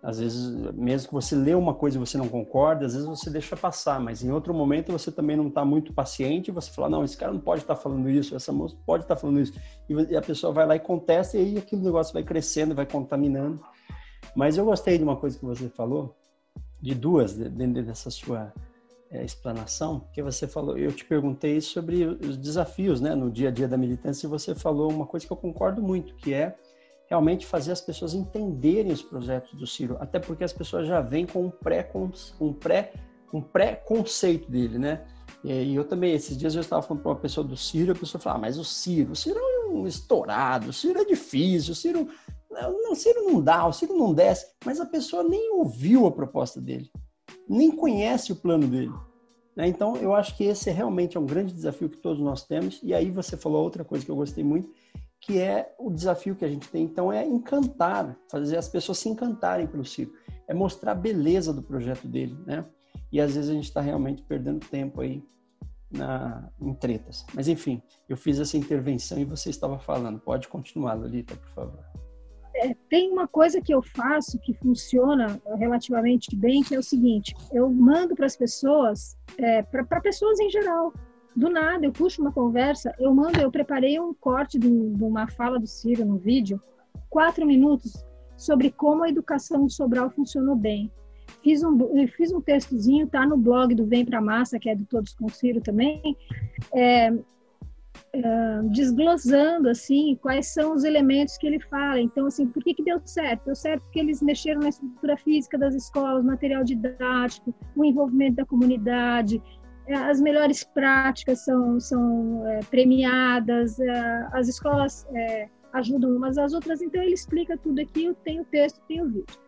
às 0.03 0.19
vezes, 0.19 0.51
mesmo 0.73 1.09
que 1.09 1.13
você 1.13 1.35
lê 1.35 1.53
uma 1.53 1.75
coisa 1.75 1.95
e 1.95 1.99
você 1.99 2.17
não 2.17 2.27
concorda, 2.27 2.87
às 2.87 2.93
vezes 2.93 3.07
você 3.07 3.29
deixa 3.29 3.55
passar, 3.55 3.99
mas 3.99 4.23
em 4.23 4.31
outro 4.31 4.51
momento 4.51 4.91
você 4.91 5.11
também 5.11 5.37
não 5.37 5.47
está 5.47 5.63
muito 5.63 5.93
paciente 5.93 6.49
você 6.49 6.71
fala, 6.71 6.89
não, 6.89 7.03
esse 7.03 7.15
cara 7.15 7.31
não 7.31 7.39
pode 7.39 7.61
estar 7.61 7.75
tá 7.75 7.81
falando 7.81 8.09
isso, 8.09 8.35
essa 8.35 8.51
moça 8.51 8.75
pode 8.83 9.03
estar 9.03 9.15
tá 9.15 9.21
falando 9.21 9.39
isso. 9.39 9.53
E 9.87 10.15
a 10.15 10.21
pessoa 10.21 10.51
vai 10.51 10.65
lá 10.65 10.75
e 10.75 10.79
contesta 10.79 11.37
e 11.37 11.41
aí 11.41 11.57
aquele 11.57 11.83
negócio 11.83 12.13
vai 12.13 12.23
crescendo, 12.23 12.73
vai 12.73 12.85
contaminando. 12.85 13.61
Mas 14.35 14.57
eu 14.57 14.65
gostei 14.65 14.97
de 14.97 15.03
uma 15.03 15.15
coisa 15.15 15.37
que 15.37 15.45
você 15.45 15.69
falou, 15.69 16.15
de 16.81 16.95
duas, 16.95 17.33
dentro 17.33 17.83
dessa 17.83 18.09
sua 18.09 18.51
é, 19.11 19.23
explanação, 19.23 20.07
que 20.11 20.23
você 20.23 20.47
falou, 20.47 20.79
eu 20.79 20.91
te 20.91 21.05
perguntei 21.05 21.61
sobre 21.61 22.05
os 22.05 22.37
desafios 22.37 22.99
né, 22.99 23.13
no 23.13 23.29
dia 23.29 23.49
a 23.49 23.51
dia 23.51 23.67
da 23.67 23.77
militância 23.77 24.25
e 24.25 24.29
você 24.29 24.55
falou 24.55 24.91
uma 24.91 25.05
coisa 25.05 25.27
que 25.27 25.31
eu 25.31 25.37
concordo 25.37 25.79
muito, 25.79 26.15
que 26.15 26.33
é 26.33 26.55
realmente 27.11 27.45
fazer 27.45 27.73
as 27.73 27.81
pessoas 27.81 28.13
entenderem 28.13 28.89
os 28.89 29.01
projetos 29.01 29.53
do 29.53 29.67
Ciro, 29.67 29.97
até 29.99 30.17
porque 30.17 30.45
as 30.45 30.53
pessoas 30.53 30.87
já 30.87 31.01
vêm 31.01 31.25
com 31.25 31.47
um 31.47 31.49
pré 31.49 31.91
um 32.39 32.53
pré 32.53 32.93
um 33.33 33.41
pré-conceito 33.41 34.49
dele, 34.49 34.77
né? 34.77 35.05
E 35.43 35.75
eu 35.75 35.83
também, 35.83 36.13
esses 36.13 36.37
dias 36.37 36.55
eu 36.55 36.61
estava 36.61 36.81
falando 36.81 37.01
para 37.01 37.11
uma 37.11 37.19
pessoa 37.19 37.45
do 37.45 37.57
Ciro, 37.57 37.91
a 37.91 37.95
pessoa 37.95 38.21
falou, 38.21 38.37
ah, 38.37 38.41
mas 38.41 38.57
o 38.57 38.63
Ciro, 38.63 39.11
o 39.11 39.15
Ciro 39.15 39.39
é 39.39 39.67
um 39.67 39.85
estourado, 39.87 40.69
o 40.69 40.73
Ciro 40.73 40.99
é 40.99 41.05
difícil, 41.05 41.73
o 41.73 41.75
Ciro 41.75 42.07
não, 42.49 42.91
o 42.91 42.95
Ciro 42.95 43.23
não 43.23 43.41
dá, 43.41 43.65
o 43.65 43.73
Ciro 43.73 43.97
não 43.97 44.13
desce, 44.13 44.47
mas 44.65 44.79
a 44.79 44.85
pessoa 44.85 45.23
nem 45.23 45.51
ouviu 45.51 46.05
a 46.05 46.11
proposta 46.11 46.61
dele, 46.61 46.89
nem 47.47 47.71
conhece 47.71 48.31
o 48.31 48.35
plano 48.37 48.67
dele. 48.67 48.93
Né? 49.55 49.67
Então, 49.67 49.97
eu 49.97 50.13
acho 50.15 50.35
que 50.37 50.45
esse 50.45 50.69
realmente 50.69 51.17
é 51.17 51.19
um 51.19 51.25
grande 51.25 51.53
desafio 51.53 51.89
que 51.89 51.97
todos 51.97 52.21
nós 52.21 52.43
temos. 52.43 52.79
E 52.81 52.93
aí 52.93 53.11
você 53.11 53.35
falou 53.35 53.63
outra 53.63 53.83
coisa 53.83 54.05
que 54.05 54.11
eu 54.11 54.15
gostei 54.15 54.43
muito, 54.43 54.69
que 55.21 55.39
é 55.39 55.73
o 55.77 55.91
desafio 55.91 56.35
que 56.35 56.43
a 56.43 56.49
gente 56.49 56.67
tem. 56.67 56.83
Então, 56.83 57.13
é 57.13 57.23
encantar, 57.23 58.17
fazer 58.29 58.57
as 58.57 58.67
pessoas 58.67 58.97
se 58.97 59.07
encantarem 59.07 59.67
pelo 59.67 59.85
Ciro, 59.85 60.11
é 60.47 60.53
mostrar 60.53 60.93
a 60.93 60.95
beleza 60.95 61.53
do 61.53 61.61
projeto 61.61 62.07
dele, 62.07 62.35
né? 62.45 62.65
E 63.11 63.21
às 63.21 63.35
vezes 63.35 63.49
a 63.49 63.53
gente 63.53 63.65
está 63.65 63.81
realmente 63.81 64.23
perdendo 64.23 64.65
tempo 64.65 64.99
aí 65.01 65.23
na, 65.91 66.49
em 66.59 66.73
tretas. 66.73 67.25
Mas 67.35 67.47
enfim, 67.47 67.81
eu 68.09 68.17
fiz 68.17 68.39
essa 68.39 68.57
intervenção 68.57 69.19
e 69.19 69.25
você 69.25 69.49
estava 69.49 69.77
falando. 69.77 70.19
Pode 70.19 70.47
continuar, 70.47 70.95
Lolita, 70.95 71.35
por 71.35 71.49
favor. 71.49 71.85
é, 72.55 72.73
tem 72.89 73.11
uma 73.11 73.27
coisa 73.27 73.61
que 73.61 73.73
eu 73.73 73.81
faço 73.81 74.39
que 74.39 74.53
funciona 74.55 75.39
relativamente 75.57 76.35
bem, 76.35 76.63
que 76.63 76.73
é 76.73 76.79
o 76.79 76.83
seguinte: 76.83 77.35
eu 77.51 77.69
mando 77.69 78.15
para 78.15 78.25
as 78.25 78.35
pessoas, 78.35 79.17
é, 79.37 79.61
para 79.61 80.01
pessoas 80.01 80.39
em 80.39 80.49
geral, 80.49 80.93
do 81.35 81.49
nada, 81.49 81.85
eu 81.85 81.91
puxo 81.91 82.21
uma 82.21 82.31
conversa, 82.31 82.93
eu 82.99 83.13
mando, 83.13 83.39
eu 83.39 83.51
preparei 83.51 83.99
um 83.99 84.13
corte 84.13 84.59
de, 84.59 84.67
uma 84.67 85.27
fala 85.27 85.59
do 85.59 85.67
Ciro 85.67 86.05
no 86.05 86.17
vídeo, 86.17 86.61
quatro 87.09 87.45
minutos, 87.45 88.05
sobre 88.35 88.71
como 88.71 89.03
a 89.03 89.09
educação 89.09 89.69
Sobral 89.69 90.09
funcionou 90.09 90.55
bem. 90.55 90.91
Fiz 91.43 91.63
um, 91.63 91.77
fiz 92.15 92.31
um 92.31 92.41
textozinho, 92.41 93.07
tá 93.07 93.25
no 93.25 93.37
blog 93.37 93.73
do 93.73 93.85
Vem 93.85 94.05
Pra 94.05 94.21
Massa, 94.21 94.59
que 94.59 94.69
é 94.69 94.75
do 94.75 94.85
Todos 94.85 95.13
com 95.13 95.29
Ciro 95.29 95.61
também, 95.61 96.17
é, 96.73 97.11
uh, 98.15 98.69
desglosando 98.69 99.69
assim 99.69 100.17
quais 100.21 100.47
são 100.47 100.73
os 100.73 100.83
elementos 100.83 101.37
que 101.37 101.47
ele 101.47 101.59
fala. 101.59 101.99
Então, 101.99 102.25
assim, 102.25 102.47
por 102.47 102.63
que, 102.63 102.73
que 102.73 102.83
deu 102.83 102.99
certo? 103.05 103.45
Deu 103.45 103.55
certo 103.55 103.81
porque 103.83 103.99
eles 103.99 104.21
mexeram 104.21 104.61
na 104.61 104.69
estrutura 104.69 105.17
física 105.17 105.57
das 105.57 105.73
escolas, 105.73 106.23
material 106.23 106.63
didático, 106.63 107.53
o 107.75 107.85
envolvimento 107.85 108.35
da 108.35 108.45
comunidade, 108.45 109.37
eh, 109.37 109.60
as 109.93 110.21
melhores 110.21 110.63
práticas 110.63 111.43
são, 111.43 111.79
são 111.79 112.47
é, 112.47 112.59
premiadas, 112.69 113.79
é, 113.79 114.27
as 114.33 114.47
escolas 114.47 115.05
é, 115.13 115.49
ajudam 115.73 116.15
umas 116.15 116.37
às 116.37 116.53
outras, 116.53 116.81
então 116.81 117.01
ele 117.01 117.13
explica 117.13 117.57
tudo 117.57 117.79
aqui, 117.79 118.15
tenho 118.23 118.41
o 118.41 118.45
texto, 118.45 118.81
tenho 118.87 119.05
o 119.05 119.09
vídeo. 119.09 119.39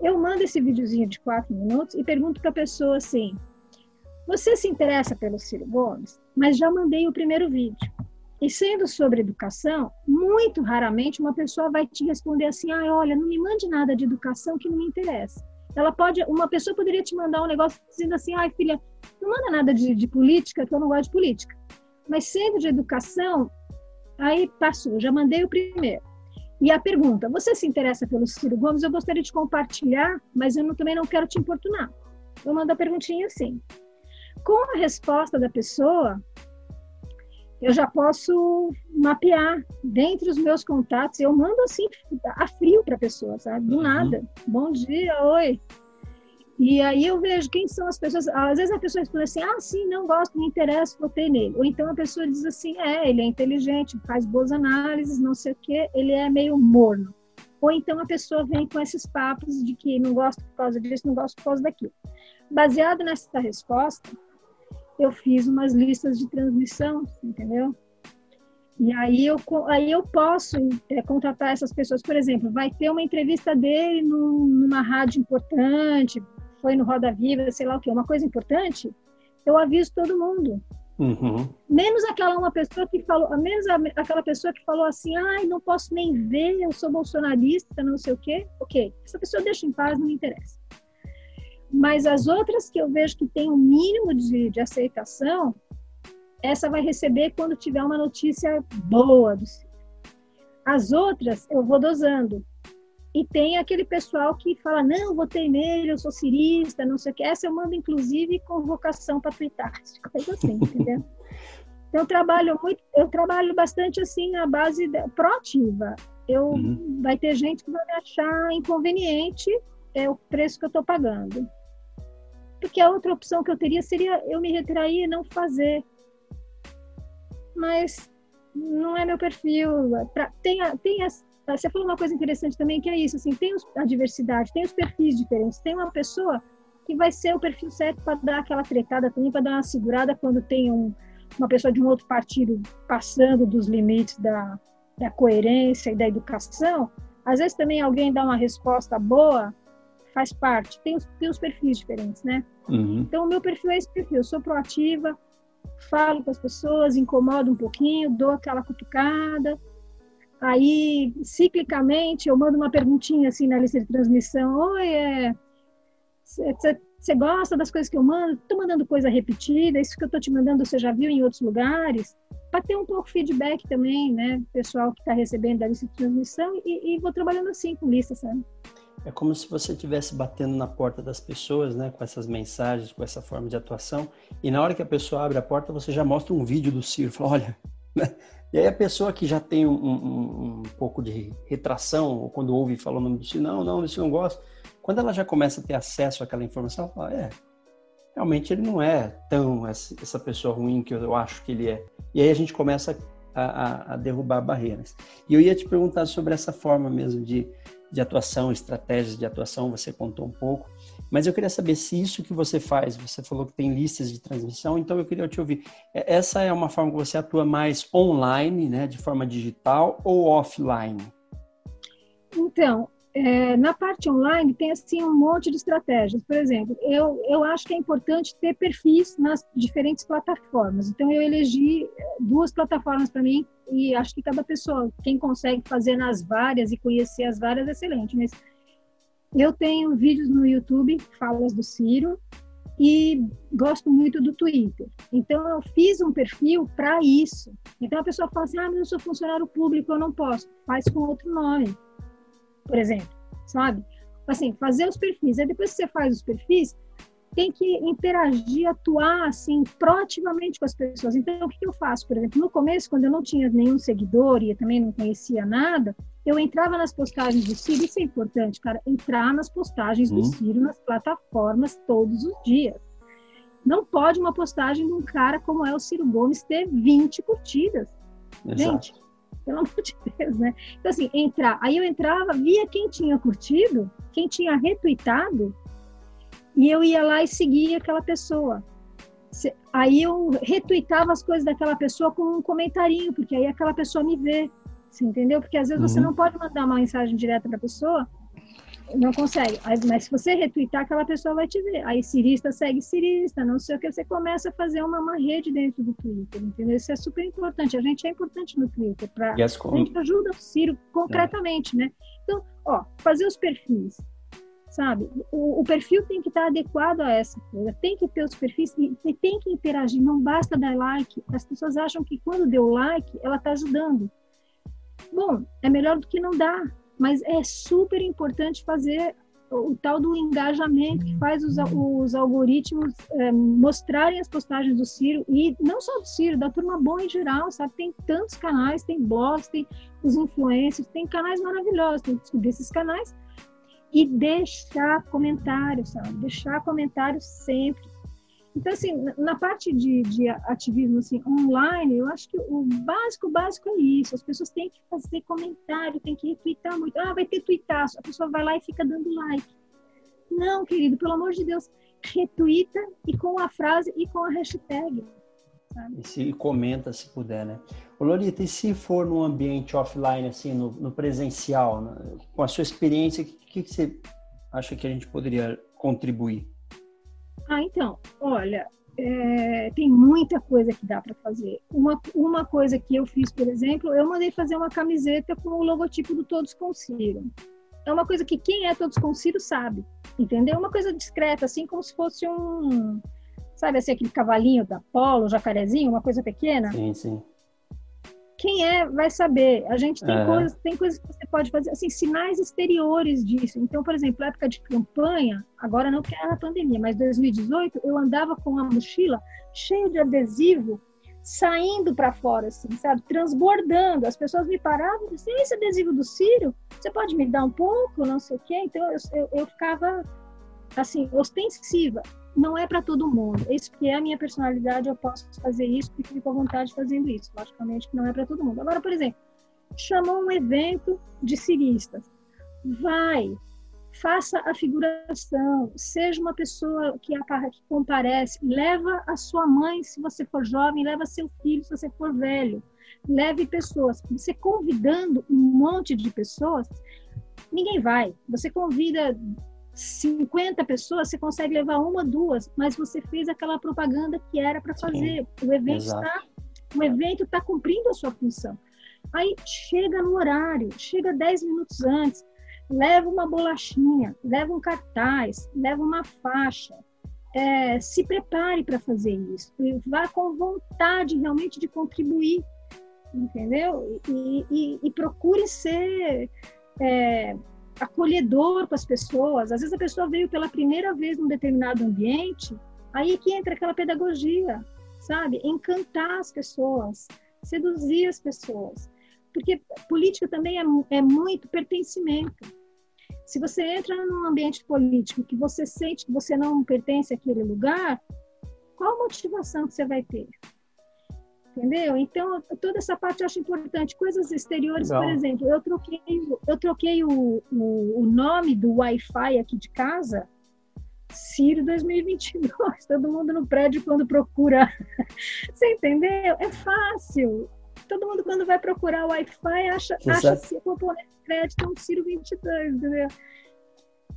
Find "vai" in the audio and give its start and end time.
11.70-11.86, 72.50-72.70, 96.68-96.80, 117.02-117.16, 117.70-117.86, 136.96-137.12, 301.34-301.46, 357.12-357.26, 358.30-358.42, 398.88-399.10, 432.80-433.34, 447.80-448.14, 499.84-500.02, 518.44-518.58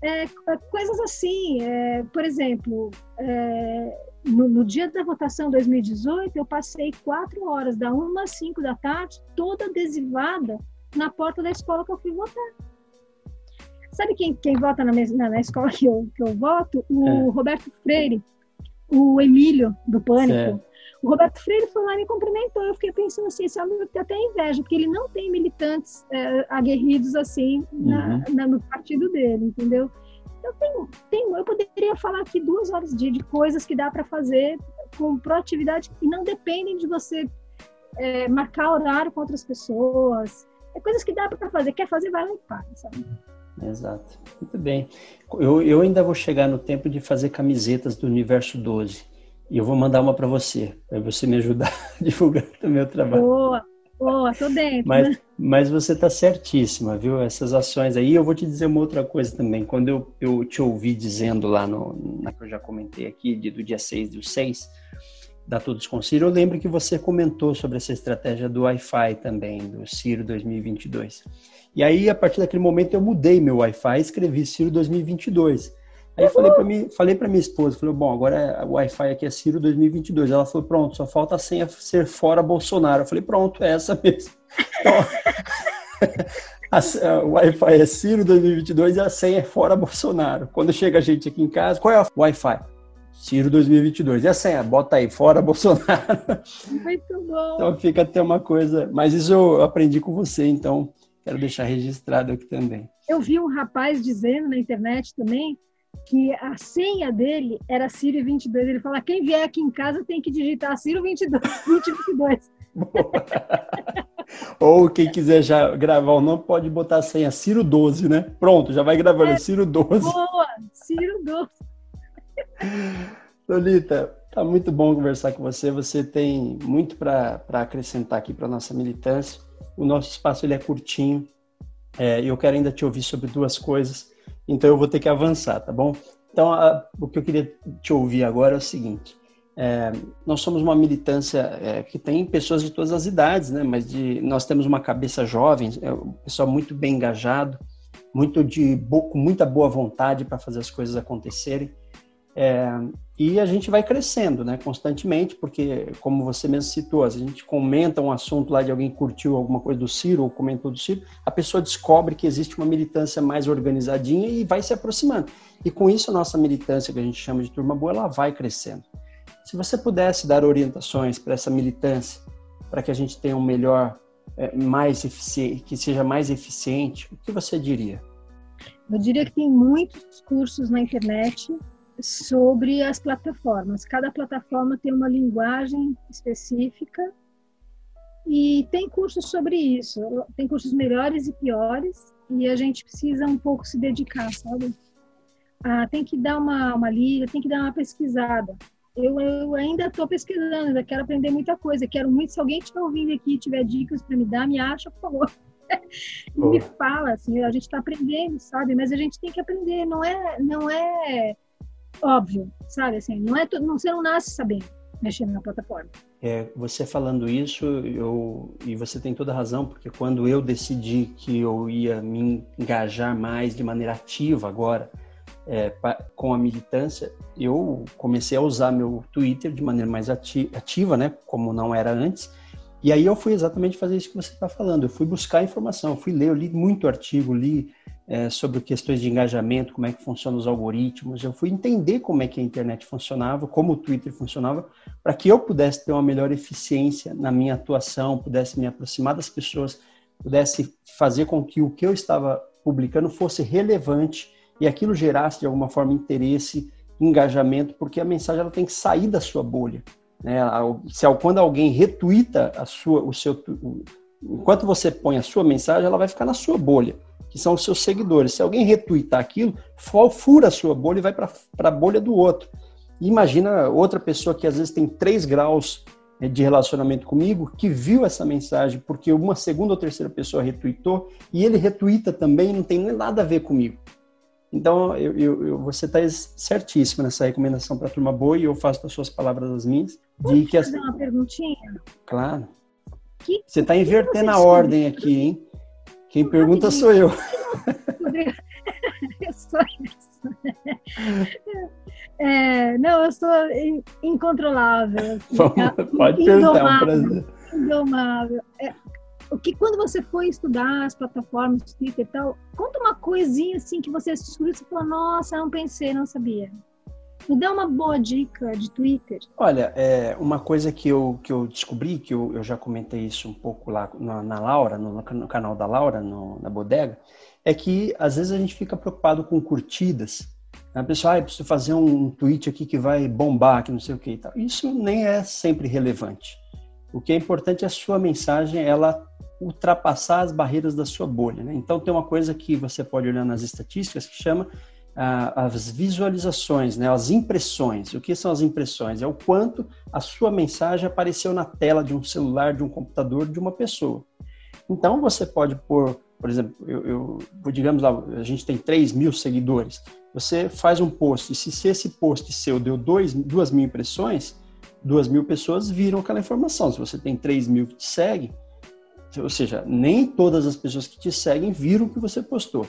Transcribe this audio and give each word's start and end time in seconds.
É, 0.02 0.26
coisas 0.72 1.00
assim, 1.02 1.62
é, 1.62 2.04
por 2.14 2.24
exemplo, 2.24 2.90
é, 3.20 4.09
no, 4.26 4.48
no, 4.48 4.66
dia 4.66 4.90
da 4.90 5.04
votação 5.04 5.50
2018, 5.50 6.36
eu 6.36 6.46
passei 6.46 6.92
quatro 7.04 7.46
horas, 7.50 7.78
da 7.78 7.92
uma 7.94 8.24
às 8.24 8.32
cinco 8.32 8.62
da 8.62 8.76
tarde, 8.76 9.22
toda 9.36 9.66
adesivada 9.66 10.58
na 10.96 11.10
porta 11.10 11.42
da 11.42 11.50
escola 11.50 11.86
que 11.86 11.92
eu 11.92 11.98
fui 11.98 12.12
votar. 12.12 12.54
Sabe 13.92 14.16
quem, 14.16 14.36
quem 14.36 14.56
vota 14.56 14.84
na, 14.84 14.92
na, 14.92 15.30
na 15.30 15.40
escola 15.40 15.70
que 15.70 15.86
eu, 15.86 16.10
que 16.16 16.24
eu 16.24 16.34
voto? 16.36 16.86
O 16.90 17.08
é. 17.08 17.30
Roberto 17.30 17.72
Freire, 17.84 18.24
o 18.88 19.20
Emílio, 19.20 19.76
do 19.88 20.00
Pânico. 20.02 20.34
Certo. 20.34 20.70
O 21.02 21.10
Roberto 21.10 21.40
Freire 21.40 21.68
foi 21.68 21.84
lá 21.86 21.94
e 21.94 21.98
me 21.98 22.06
cumprimentou. 22.06 22.64
Eu 22.64 22.74
fiquei 22.74 22.92
pensando 22.92 23.28
assim, 23.28 23.46
esse 23.46 23.60
homem 23.60 23.78
tem 23.88 24.02
até 24.02 24.16
inveja, 24.16 24.62
porque 24.62 24.76
ele 24.76 24.88
não 24.88 25.08
tem 25.10 25.32
militantes 25.32 26.06
é, 26.12 26.46
aguerridos 26.50 27.16
assim 27.16 27.66
na, 27.72 28.08
uhum. 28.28 28.36
na, 28.36 28.48
no 28.48 28.60
partido 28.62 29.10
dele, 29.10 29.46
entendeu? 29.46 29.90
Então, 30.40 30.54
tem, 30.60 30.88
tem, 31.10 31.32
eu 31.34 31.44
poderia 31.44 31.96
falar 31.96 32.22
aqui 32.22 32.40
duas 32.40 32.72
horas 32.72 32.96
de, 32.96 33.12
de 33.12 33.24
coisas 33.24 33.66
que 33.66 33.76
dá 33.76 33.92
para 33.92 34.04
fazer 34.04 34.58
com 34.98 35.18
proatividade 35.18 35.92
e 36.02 36.08
não 36.08 36.24
dependem 36.24 36.78
de 36.78 36.88
você 36.88 37.30
é, 37.98 38.28
marcar 38.28 38.72
horário 38.72 39.12
com 39.12 39.22
outras 39.22 39.44
pessoas. 39.44 40.48
É 40.76 40.80
coisas 40.80 41.04
que 41.04 41.14
dá 41.14 41.28
para 41.28 41.50
fazer. 41.50 41.74
Quer 41.74 41.88
fazer, 41.88 42.10
vai 42.10 42.26
lá 42.26 42.34
e 42.34 42.40
faz, 42.48 42.80
sabe? 42.80 43.06
Exato. 43.62 44.20
Muito 44.40 44.58
bem. 44.58 44.88
Eu, 45.34 45.62
eu 45.62 45.82
ainda 45.82 46.02
vou 46.02 46.14
chegar 46.14 46.48
no 46.48 46.58
tempo 46.58 46.90
de 46.90 47.00
fazer 47.00 47.30
camisetas 47.30 47.96
do 47.96 48.08
Universo 48.08 48.58
12. 48.58 49.06
E 49.50 49.58
eu 49.58 49.66
vou 49.66 49.76
mandar 49.76 50.02
uma 50.02 50.14
para 50.14 50.28
você, 50.28 50.78
para 50.88 51.00
você 51.00 51.26
me 51.26 51.38
ajudar 51.38 51.74
a 52.00 52.04
divulgar 52.04 52.46
o 52.64 52.68
meu 52.70 52.88
trabalho. 52.88 53.24
Boa, 53.24 53.66
boa, 54.00 54.34
tô 54.34 54.50
dentro. 54.50 54.88
Mas, 54.88 55.10
né? 55.10 55.18
mas 55.38 55.70
você 55.70 55.94
está 55.94 56.10
certíssima, 56.10 56.98
viu? 56.98 57.22
Essas 57.22 57.54
ações 57.54 57.98
aí. 57.98 58.16
Eu 58.16 58.24
vou 58.24 58.34
te 58.34 58.46
dizer 58.46 58.66
uma 58.66 58.80
outra 58.80 59.04
coisa 59.04 59.36
também. 59.36 59.66
Quando 59.66 59.90
eu, 59.90 60.16
eu 60.20 60.46
te 60.46 60.62
ouvi 60.62 60.96
dizendo 60.96 61.48
lá 61.48 61.68
no, 61.68 62.20
na 62.22 62.32
que 62.32 62.44
eu 62.44 62.50
já 62.50 62.58
comentei 62.58 63.06
aqui, 63.06 63.36
do 63.36 63.64
dia 63.64 63.78
6 63.78 64.12
do 64.12 64.24
6, 64.24 64.68
da 65.46 65.60
Todos 65.60 65.88
com 65.88 66.02
Ciro, 66.02 66.28
eu 66.28 66.32
lembro 66.32 66.60
que 66.60 66.68
você 66.68 67.00
comentou 67.00 67.56
sobre 67.56 67.78
essa 67.78 67.92
estratégia 67.92 68.48
do 68.48 68.62
Wi-Fi 68.62 69.16
também, 69.16 69.58
do 69.58 69.86
Ciro 69.86 70.24
2022. 70.24 71.24
E 71.76 71.84
aí, 71.84 72.10
a 72.10 72.16
partir 72.16 72.40
daquele 72.40 72.62
momento, 72.62 72.94
eu 72.94 73.02
mudei 73.02 73.42
meu 73.42 73.58
Wi-Fi 73.58 73.98
e 73.98 74.02
escrevi 74.02 74.46
Ciro 74.46 74.70
2022. 74.70 75.74
Aí 76.20 76.26
eu 76.26 76.32
falei 76.32 76.52
para 76.52 76.64
mim, 76.66 76.90
falei 76.90 77.16
para 77.16 77.30
minha 77.30 77.40
esposa, 77.40 77.80
falei, 77.80 77.96
bom, 77.96 78.12
agora 78.12 78.36
é, 78.36 78.66
o 78.66 78.72
Wi-Fi 78.72 79.12
aqui 79.12 79.26
é 79.26 79.30
Ciro 79.30 79.58
2022. 79.58 80.30
Ela 80.30 80.46
falou, 80.46 80.68
pronto, 80.68 80.98
só 80.98 81.08
falta 81.08 81.36
a 81.36 81.40
senha 81.40 81.66
ser 81.70 82.06
fora 82.06 82.44
Bolsonaro. 82.44 83.04
Eu 83.04 83.08
falei, 83.08 83.22
pronto, 83.22 83.64
é 83.64 83.72
essa 83.72 83.98
mesmo. 84.04 84.34
Então, 84.82 84.94
o 87.24 87.30
Wi-Fi 87.30 87.74
é 87.74 87.86
Ciro 87.86 88.26
2022 88.26 88.98
e 88.98 89.00
a 89.00 89.10
senha 89.10 89.40
é 89.40 89.44
fora 89.44 89.78
Bolsonaro. 89.78 90.50
Quando 90.52 90.74
chega 90.74 90.98
a 90.98 91.02
gente 91.02 91.30
aqui 91.30 91.42
em 91.42 91.48
casa, 91.48 91.80
qual 91.80 91.94
é 91.94 92.02
o 92.02 92.06
Wi-Fi? 92.18 92.60
Ciro 93.14 93.50
2022. 93.50 94.26
E 94.26 94.28
a 94.28 94.34
senha? 94.34 94.62
Bota 94.62 94.98
aí, 94.98 95.10
fora 95.10 95.42
Bolsonaro. 95.42 95.88
Muito 96.70 97.22
bom. 97.28 97.56
Então 97.56 97.78
fica 97.78 98.02
até 98.02 98.22
uma 98.22 98.42
coisa. 98.42 98.90
Mas 98.92 99.14
isso 99.14 99.32
eu 99.32 99.62
aprendi 99.62 100.02
com 100.02 100.14
você, 100.14 100.46
então 100.46 100.94
quero 101.24 101.38
deixar 101.38 101.64
registrado 101.64 102.34
aqui 102.34 102.46
também. 102.46 102.90
Eu 103.08 103.22
vi 103.22 103.40
um 103.40 103.48
rapaz 103.48 104.04
dizendo 104.04 104.50
na 104.50 104.58
internet 104.58 105.16
também 105.16 105.58
que 106.06 106.34
a 106.36 106.58
senha 106.58 107.12
dele 107.12 107.60
era 107.68 107.90
Ciro 107.90 108.24
22. 108.24 108.68
Ele 108.68 108.80
fala: 108.80 109.02
quem 109.02 109.24
vier 109.24 109.44
aqui 109.44 109.62
em 109.62 109.72
casa 109.72 110.04
tem 110.04 110.22
que 110.22 110.32
digitar 110.32 110.78
Ciro 110.78 111.04
22. 111.04 111.42
2022. 111.66 112.52
Ou 114.60 114.90
quem 114.90 115.12
quiser 115.12 115.42
já 115.42 115.76
gravar 115.76 116.14
o 116.14 116.22
nome, 116.22 116.44
pode 116.44 116.70
botar 116.70 116.98
a 116.98 117.02
senha 117.02 117.32
Ciro 117.32 117.64
12, 117.64 118.08
né? 118.08 118.22
Pronto, 118.40 118.72
já 118.74 118.84
vai 118.84 118.96
gravando, 118.98 119.32
é, 119.32 119.38
Ciro 119.38 119.66
12. 119.66 120.02
Boa, 120.02 120.48
Ciro 120.74 121.24
12. 121.24 121.50
Lolita, 123.48 124.16
tá 124.32 124.44
muito 124.44 124.72
bom 124.72 124.94
conversar 124.94 125.32
com 125.32 125.44
você. 125.44 125.72
Você 125.72 126.04
tem 126.04 126.58
muito 126.64 126.96
para 126.96 127.42
acrescentar 127.54 128.20
aqui 128.20 128.34
para 128.34 128.48
nossa 128.48 128.74
militância. 128.74 129.42
O 129.76 129.86
nosso 129.86 130.12
espaço 130.12 130.46
ele 130.46 130.54
é 130.54 130.60
curtinho. 130.60 131.28
É, 131.98 132.22
eu 132.24 132.38
quero 132.38 132.56
ainda 132.56 132.72
te 132.72 132.86
ouvir 132.86 133.02
sobre 133.02 133.30
duas 133.30 133.58
coisas, 133.58 134.12
então 134.50 134.70
eu 134.70 134.78
vou 134.78 134.88
ter 134.88 135.00
que 135.00 135.08
avançar, 135.08 135.60
tá 135.60 135.72
bom? 135.72 135.96
Então, 136.32 136.52
a, 136.52 136.84
o 137.00 137.08
que 137.08 137.20
eu 137.20 137.24
queria 137.24 137.54
te 137.82 137.94
ouvir 137.94 138.24
agora 138.24 138.56
é 138.56 138.58
o 138.58 138.62
seguinte: 138.62 139.16
é, 139.56 139.92
nós 140.26 140.42
somos 140.42 140.62
uma 140.62 140.76
militância 140.76 141.40
é, 141.62 141.84
que 141.84 142.00
tem 142.00 142.26
pessoas 142.26 142.64
de 142.64 142.72
todas 142.72 142.92
as 142.92 143.06
idades, 143.06 143.50
né? 143.52 143.64
Mas 143.64 143.88
de, 143.88 144.20
nós 144.22 144.46
temos 144.46 144.66
uma 144.66 144.80
cabeça 144.80 145.26
jovem, 145.26 145.72
é 145.82 145.94
um 145.94 146.14
pessoal 146.14 146.48
muito 146.48 146.74
bem 146.74 146.96
engajado, 146.96 147.60
muito 148.14 148.44
de 148.44 148.76
com 148.90 149.18
muita 149.18 149.46
boa 149.46 149.70
vontade 149.70 150.26
para 150.26 150.40
fazer 150.40 150.60
as 150.60 150.72
coisas 150.72 150.96
acontecerem. 150.96 151.72
É, 152.42 152.72
e 153.18 153.38
a 153.38 153.46
gente 153.46 153.70
vai 153.70 153.84
crescendo, 153.84 154.46
né, 154.46 154.58
constantemente, 154.64 155.36
porque, 155.36 155.92
como 156.00 156.24
você 156.24 156.48
mesmo 156.48 156.72
citou, 156.72 157.04
a 157.04 157.10
gente 157.10 157.44
comenta 157.44 158.02
um 158.02 158.14
assunto 158.14 158.54
lá 158.54 158.64
de 158.64 158.72
alguém 158.72 158.90
curtiu 158.90 159.36
alguma 159.36 159.60
coisa 159.60 159.78
do 159.78 159.90
Ciro 159.90 160.24
ou 160.24 160.30
comentou 160.30 160.72
do 160.72 160.78
Ciro, 160.78 161.02
a 161.26 161.32
pessoa 161.32 161.62
descobre 161.62 162.16
que 162.16 162.26
existe 162.26 162.58
uma 162.58 162.66
militância 162.66 163.22
mais 163.22 163.50
organizadinha 163.50 164.30
e 164.30 164.46
vai 164.46 164.62
se 164.62 164.74
aproximando. 164.74 165.30
E 165.66 165.70
com 165.70 165.90
isso, 165.90 166.12
a 166.12 166.14
nossa 166.14 166.38
militância, 166.38 166.94
que 166.94 167.00
a 167.00 167.04
gente 167.04 167.20
chama 167.20 167.44
de 167.44 167.52
turma 167.52 167.76
boa, 167.76 167.92
ela 167.92 168.08
vai 168.08 168.32
crescendo. 168.32 168.86
Se 169.44 169.58
você 169.58 169.78
pudesse 169.78 170.26
dar 170.26 170.46
orientações 170.46 171.20
para 171.20 171.34
essa 171.34 171.50
militância, 171.50 172.22
para 172.72 172.82
que 172.82 172.90
a 172.90 172.94
gente 172.94 173.20
tenha 173.20 173.36
um 173.36 173.44
melhor, 173.44 174.00
é, 174.38 174.56
mais 174.56 175.04
eficiente, 175.04 175.62
que 175.64 175.76
seja 175.76 176.06
mais 176.06 176.30
eficiente, 176.30 177.14
o 177.14 177.18
que 177.18 177.34
você 177.34 177.60
diria? 177.60 178.02
Eu 178.90 178.98
diria 178.98 179.26
que 179.26 179.34
tem 179.34 179.52
muitos 179.52 180.22
cursos 180.22 180.70
na 180.70 180.80
internet 180.80 181.54
sobre 182.02 182.82
as 182.82 183.00
plataformas. 183.00 183.86
Cada 183.86 184.12
plataforma 184.12 184.78
tem 184.78 184.94
uma 184.94 185.08
linguagem 185.08 185.98
específica 186.10 187.14
e 188.28 188.68
tem 188.72 188.90
cursos 188.90 189.30
sobre 189.30 189.56
isso. 189.56 190.02
Tem 190.36 190.48
cursos 190.48 190.74
melhores 190.74 191.28
e 191.28 191.34
piores 191.34 192.14
e 192.30 192.48
a 192.48 192.56
gente 192.56 192.84
precisa 192.84 193.26
um 193.26 193.38
pouco 193.38 193.66
se 193.66 193.78
dedicar, 193.78 194.32
sabe? 194.34 194.74
Ah, 195.64 195.88
tem 195.88 196.04
que 196.04 196.18
dar 196.18 196.38
uma, 196.38 196.76
uma 196.76 196.90
lida, 196.90 197.26
tem 197.26 197.42
que 197.42 197.50
dar 197.50 197.62
uma 197.62 197.74
pesquisada. 197.74 198.56
Eu, 198.96 199.20
eu 199.20 199.56
ainda 199.56 199.88
estou 199.88 200.08
pesquisando, 200.08 200.68
ainda 200.68 200.84
quero 200.84 201.04
aprender 201.04 201.32
muita 201.32 201.58
coisa. 201.58 201.88
Quero 201.88 202.12
muito, 202.12 202.34
se 202.34 202.40
alguém 202.40 202.60
estiver 202.60 202.82
ouvindo 202.82 203.14
aqui 203.14 203.36
e 203.36 203.40
tiver 203.40 203.64
dicas 203.64 204.02
para 204.02 204.16
me 204.16 204.26
dar, 204.26 204.48
me 204.48 204.60
acha, 204.60 204.92
por 204.92 205.02
favor. 205.02 205.32
me 206.36 206.60
fala, 206.60 207.14
assim, 207.14 207.44
a 207.44 207.52
gente 207.52 207.64
está 207.64 207.80
aprendendo, 207.80 208.40
sabe? 208.40 208.76
Mas 208.76 208.92
a 208.92 208.96
gente 208.96 209.20
tem 209.20 209.32
que 209.32 209.40
aprender, 209.40 209.86
não 209.86 210.04
é, 210.04 210.42
não 210.42 210.70
é 210.70 211.36
óbvio, 212.02 212.52
sabe? 212.68 212.98
Assim, 212.98 213.20
não 213.20 213.36
é 213.36 213.48
não, 213.54 213.78
você 213.78 213.92
não 213.92 214.02
nasce 214.02 214.32
sabendo 214.32 214.66
mexer 215.02 215.26
na 215.26 215.42
plataforma. 215.42 215.90
É, 216.22 216.48
você 216.56 216.86
falando 216.86 217.30
isso, 217.30 217.66
eu 217.66 218.54
e 218.66 218.76
você 218.76 219.00
tem 219.00 219.14
toda 219.14 219.32
a 219.32 219.36
razão, 219.36 219.66
porque 219.66 219.90
quando 219.90 220.28
eu 220.28 220.42
decidi 220.42 221.14
que 221.16 221.40
eu 221.40 221.70
ia 221.70 222.02
me 222.02 222.44
engajar 222.58 223.18
mais 223.18 223.56
de 223.56 223.64
maneira 223.64 223.94
ativa 223.94 224.50
agora 224.50 224.92
é, 225.48 225.74
com 226.16 226.34
a 226.34 226.38
militância, 226.38 227.12
eu 227.38 227.86
comecei 227.98 228.38
a 228.38 228.42
usar 228.42 228.72
meu 228.72 229.04
Twitter 229.12 229.52
de 229.52 229.64
maneira 229.64 229.90
mais 229.90 230.10
ativa, 230.10 230.98
né? 230.98 231.14
Como 231.26 231.54
não 231.54 231.74
era 231.74 231.92
antes. 231.92 232.30
E 232.82 232.94
aí 232.94 233.06
eu 233.06 233.16
fui 233.16 233.34
exatamente 233.34 233.78
fazer 233.78 233.98
isso 233.98 234.10
que 234.10 234.16
você 234.16 234.32
está 234.34 234.48
falando. 234.48 234.84
Eu 234.84 234.90
fui 234.90 235.06
buscar 235.06 235.44
informação, 235.44 235.92
eu 235.92 235.98
fui 235.98 236.14
ler, 236.14 236.30
eu 236.30 236.34
li 236.34 236.50
muito 236.50 236.88
artigo, 236.88 237.34
li 237.34 237.74
é, 238.10 238.28
sobre 238.28 238.60
questões 238.60 239.00
de 239.00 239.08
engajamento, 239.08 239.72
como 239.72 239.86
é 239.86 239.94
que 239.94 240.04
funcionam 240.04 240.40
os 240.40 240.48
algoritmos. 240.48 241.24
Eu 241.24 241.32
fui 241.32 241.50
entender 241.50 242.00
como 242.00 242.24
é 242.24 242.28
que 242.28 242.42
a 242.42 242.44
internet 242.44 242.84
funcionava, 242.84 243.46
como 243.46 243.74
o 243.74 243.78
Twitter 243.78 244.12
funcionava, 244.12 244.68
para 245.04 245.14
que 245.14 245.30
eu 245.30 245.38
pudesse 245.38 245.86
ter 245.86 245.92
uma 245.92 246.02
melhor 246.02 246.32
eficiência 246.32 247.14
na 247.14 247.32
minha 247.32 247.54
atuação, 247.54 248.18
pudesse 248.18 248.60
me 248.60 248.66
aproximar 248.66 249.14
das 249.14 249.30
pessoas, 249.30 249.80
pudesse 250.18 250.74
fazer 250.98 251.26
com 251.26 251.44
que 251.44 251.62
o 251.62 251.70
que 251.70 251.86
eu 251.86 251.94
estava 251.94 252.42
publicando 252.64 253.12
fosse 253.12 253.44
relevante 253.44 254.34
e 254.60 254.68
aquilo 254.68 254.96
gerasse 254.96 255.42
de 255.42 255.46
alguma 255.46 255.70
forma 255.70 255.94
interesse, 255.94 256.74
engajamento, 257.00 257.76
porque 257.76 258.02
a 258.02 258.06
mensagem 258.06 258.42
ela 258.42 258.50
tem 258.50 258.66
que 258.66 258.74
sair 258.74 259.08
da 259.08 259.22
sua 259.22 259.44
bolha. 259.44 259.84
Né? 260.24 260.42
Se 260.88 261.06
quando 261.22 261.38
alguém 261.38 261.72
retuita 261.72 262.52
a 262.58 262.66
sua, 262.66 263.04
o 263.04 263.14
seu, 263.14 263.36
enquanto 264.22 264.66
você 264.66 264.92
põe 264.92 265.18
a 265.18 265.24
sua 265.24 265.44
mensagem, 265.44 265.86
ela 265.86 265.98
vai 265.98 266.08
ficar 266.08 266.26
na 266.26 266.34
sua 266.34 266.58
bolha 266.58 266.96
que 267.30 267.38
são 267.38 267.54
os 267.54 267.64
seus 267.64 267.82
seguidores. 267.82 268.34
Se 268.34 268.42
alguém 268.42 268.66
retweetar 268.66 269.20
aquilo, 269.20 269.54
fura 270.12 270.48
a 270.48 270.52
sua 270.52 270.74
bolha 270.74 271.00
e 271.00 271.02
vai 271.02 271.14
para 271.14 271.30
a 271.60 271.72
bolha 271.72 272.02
do 272.02 272.14
outro. 272.14 272.50
imagina 273.00 273.70
outra 273.70 274.00
pessoa 274.00 274.36
que 274.36 274.48
às 274.48 274.58
vezes 274.58 274.72
tem 274.74 274.88
3 274.88 275.26
graus 275.26 275.86
né, 276.20 276.28
de 276.28 276.44
relacionamento 276.44 277.08
comigo, 277.08 277.52
que 277.58 277.70
viu 277.70 278.06
essa 278.06 278.26
mensagem 278.26 278.82
porque 278.86 279.14
uma 279.14 279.36
segunda 279.36 279.74
ou 279.74 279.78
terceira 279.78 280.10
pessoa 280.10 280.44
retweetou 280.44 281.10
e 281.32 281.46
ele 281.46 281.58
retweeta 281.58 282.12
também, 282.12 282.52
não 282.52 282.64
tem 282.64 282.92
nada 282.92 283.22
a 283.22 283.26
ver 283.26 283.42
comigo. 283.42 283.78
Então, 284.52 284.98
eu, 284.98 285.16
eu, 285.16 285.48
eu 285.48 285.58
você 285.60 285.86
está 285.86 286.00
certíssimo 286.10 287.04
nessa 287.04 287.24
recomendação 287.24 287.78
para 287.78 287.88
a 287.88 287.92
turma 287.92 288.12
boa 288.12 288.36
e 288.36 288.46
eu 288.46 288.56
faço 288.56 288.82
das 288.82 288.92
suas 288.92 289.08
palavras 289.08 289.52
as 289.52 289.64
minhas. 289.64 290.00
De 290.20 290.44
que 290.46 290.58
fazer 290.58 290.80
uma 290.80 290.94
perguntinha? 290.94 291.80
Claro. 292.08 292.48
Que, 293.20 293.44
você 293.46 293.60
está 293.62 293.76
invertendo 293.76 294.32
a 294.32 294.40
ordem 294.40 294.88
aqui, 294.88 295.22
hein? 295.22 295.48
Quem 296.10 296.28
pergunta 296.28 296.72
sou 296.72 296.92
eu. 296.92 297.12
eu 299.22 299.34
sou 299.34 299.60
é, 302.20 302.78
não, 302.78 303.04
eu 303.04 303.12
sou 303.12 303.30
incontrolável. 304.04 305.16
Assim, 305.16 305.38
Pode 305.98 306.26
perguntar, 306.26 306.60
é 306.60 306.64
um 306.64 306.80
prazer. 306.80 307.26
Indomável. 307.54 308.42
É, 308.62 308.74
o 309.32 309.38
que 309.38 309.56
quando 309.56 309.78
você 309.78 310.02
foi 310.02 310.28
estudar 310.28 310.86
as 310.86 310.96
plataformas, 310.96 311.74
Twitter 311.74 312.06
e 312.06 312.10
tal, 312.10 312.38
conta 312.56 312.80
uma 312.80 312.96
coisinha 312.96 313.58
assim 313.58 313.80
que 313.80 313.92
você 313.92 314.12
descobriu 314.14 314.54
e 314.54 314.58
falou, 314.70 314.86
nossa, 314.86 315.38
não 315.38 315.50
pensei, 315.50 315.94
não 315.94 316.06
sabia. 316.06 316.52
Me 317.30 317.40
dá 317.40 317.52
uma 317.52 317.68
boa 317.68 318.00
dica 318.00 318.54
de 318.54 318.72
Twitter. 318.72 319.20
Olha, 319.38 319.72
é, 319.76 320.18
uma 320.20 320.40
coisa 320.40 320.72
que 320.72 320.90
eu, 320.90 321.20
que 321.24 321.32
eu 321.32 321.46
descobri, 321.46 322.00
que 322.00 322.12
eu, 322.12 322.34
eu 322.34 322.44
já 322.44 322.58
comentei 322.58 323.02
isso 323.02 323.30
um 323.30 323.34
pouco 323.36 323.70
lá 323.70 323.88
na, 324.00 324.24
na 324.24 324.40
Laura, 324.40 324.80
no, 324.80 324.94
no, 324.94 325.28
canal 325.28 325.56
da 325.56 325.68
Laura, 325.68 326.02
no, 326.02 326.40
na 326.42 326.50
bodega, 326.50 326.98
é 327.46 327.54
que 327.54 327.94
às 328.00 328.16
vezes 328.16 328.32
a 328.32 328.38
gente 328.38 328.56
fica 328.56 328.76
preocupado 328.76 329.24
com 329.24 329.40
curtidas. 329.40 330.28
A 330.74 330.84
pessoa, 330.84 331.18
ah, 331.18 331.22
preciso 331.22 331.46
fazer 331.46 331.76
um 331.76 332.10
tweet 332.10 332.50
aqui 332.50 332.66
que 332.66 332.80
vai 332.80 333.08
bombar, 333.08 333.64
que 333.64 333.72
não 333.72 333.80
sei 333.80 333.94
o 333.94 334.00
que 334.00 334.12
e 334.12 334.18
tal. 334.18 334.32
Isso 334.36 334.74
nem 334.74 335.06
é 335.06 335.22
sempre 335.24 335.68
relevante. 335.68 336.36
O 336.92 337.00
que 337.00 337.14
é 337.14 337.16
importante 337.16 337.64
é 337.64 337.68
a 337.68 337.70
sua 337.70 338.00
mensagem, 338.00 338.64
ela 338.64 339.06
ultrapassar 339.40 340.22
as 340.22 340.32
barreiras 340.32 340.74
da 340.74 340.86
sua 340.86 341.06
bolha. 341.06 341.44
Né? 341.44 341.54
Então 341.54 341.80
tem 341.80 341.94
uma 341.94 342.04
coisa 342.04 342.34
que 342.34 342.56
você 342.56 342.84
pode 342.84 343.08
olhar 343.08 343.24
nas 343.24 343.44
estatísticas 343.44 344.08
que 344.08 344.22
chama 344.22 344.48
as 344.96 345.70
visualizações, 345.70 346.76
né, 346.76 346.90
as 346.90 347.10
impressões. 347.10 347.94
O 347.94 348.02
que 348.02 348.16
são 348.16 348.32
as 348.32 348.42
impressões? 348.42 349.02
É 349.02 349.08
o 349.08 349.14
quanto 349.14 349.66
a 349.94 350.00
sua 350.00 350.30
mensagem 350.30 350.88
apareceu 350.88 351.34
na 351.34 351.46
tela 351.46 351.84
de 351.84 351.96
um 351.96 352.04
celular, 352.04 352.54
de 352.54 352.64
um 352.64 352.70
computador, 352.70 353.26
de 353.26 353.40
uma 353.40 353.52
pessoa. 353.52 354.04
Então 354.70 355.00
você 355.00 355.26
pode 355.26 355.56
pôr, 355.56 356.00
por 356.20 356.30
exemplo, 356.30 356.54
eu, 356.68 357.20
eu 357.44 357.52
digamos 357.52 357.82
lá, 357.82 358.04
a 358.18 358.24
gente 358.24 358.46
tem 358.46 358.58
3 358.58 358.92
mil 358.92 359.14
seguidores. 359.14 359.82
Você 360.14 360.50
faz 360.50 360.82
um 360.82 360.90
post, 360.90 361.32
e 361.32 361.36
se, 361.36 361.52
se 361.52 361.68
esse 361.68 361.90
post 361.90 362.32
seu 362.34 362.60
deu 362.60 362.78
2 362.78 363.14
mil 363.14 363.66
impressões, 363.66 364.36
2 364.84 365.08
mil 365.08 365.24
pessoas 365.24 365.70
viram 365.70 366.00
aquela 366.00 366.20
informação. 366.20 366.72
Se 366.72 366.80
você 366.80 366.98
tem 366.98 367.16
3 367.16 367.48
mil 367.48 367.68
que 367.68 367.76
te 367.76 367.86
seguem, 367.86 368.34
ou 369.18 369.30
seja, 369.30 369.64
nem 369.66 370.06
todas 370.06 370.46
as 370.46 370.56
pessoas 370.56 370.88
que 370.88 371.00
te 371.00 371.12
seguem 371.12 371.52
viram 371.52 371.86
o 371.86 371.90
que 371.90 372.00
você 372.00 372.22
postou 372.22 372.68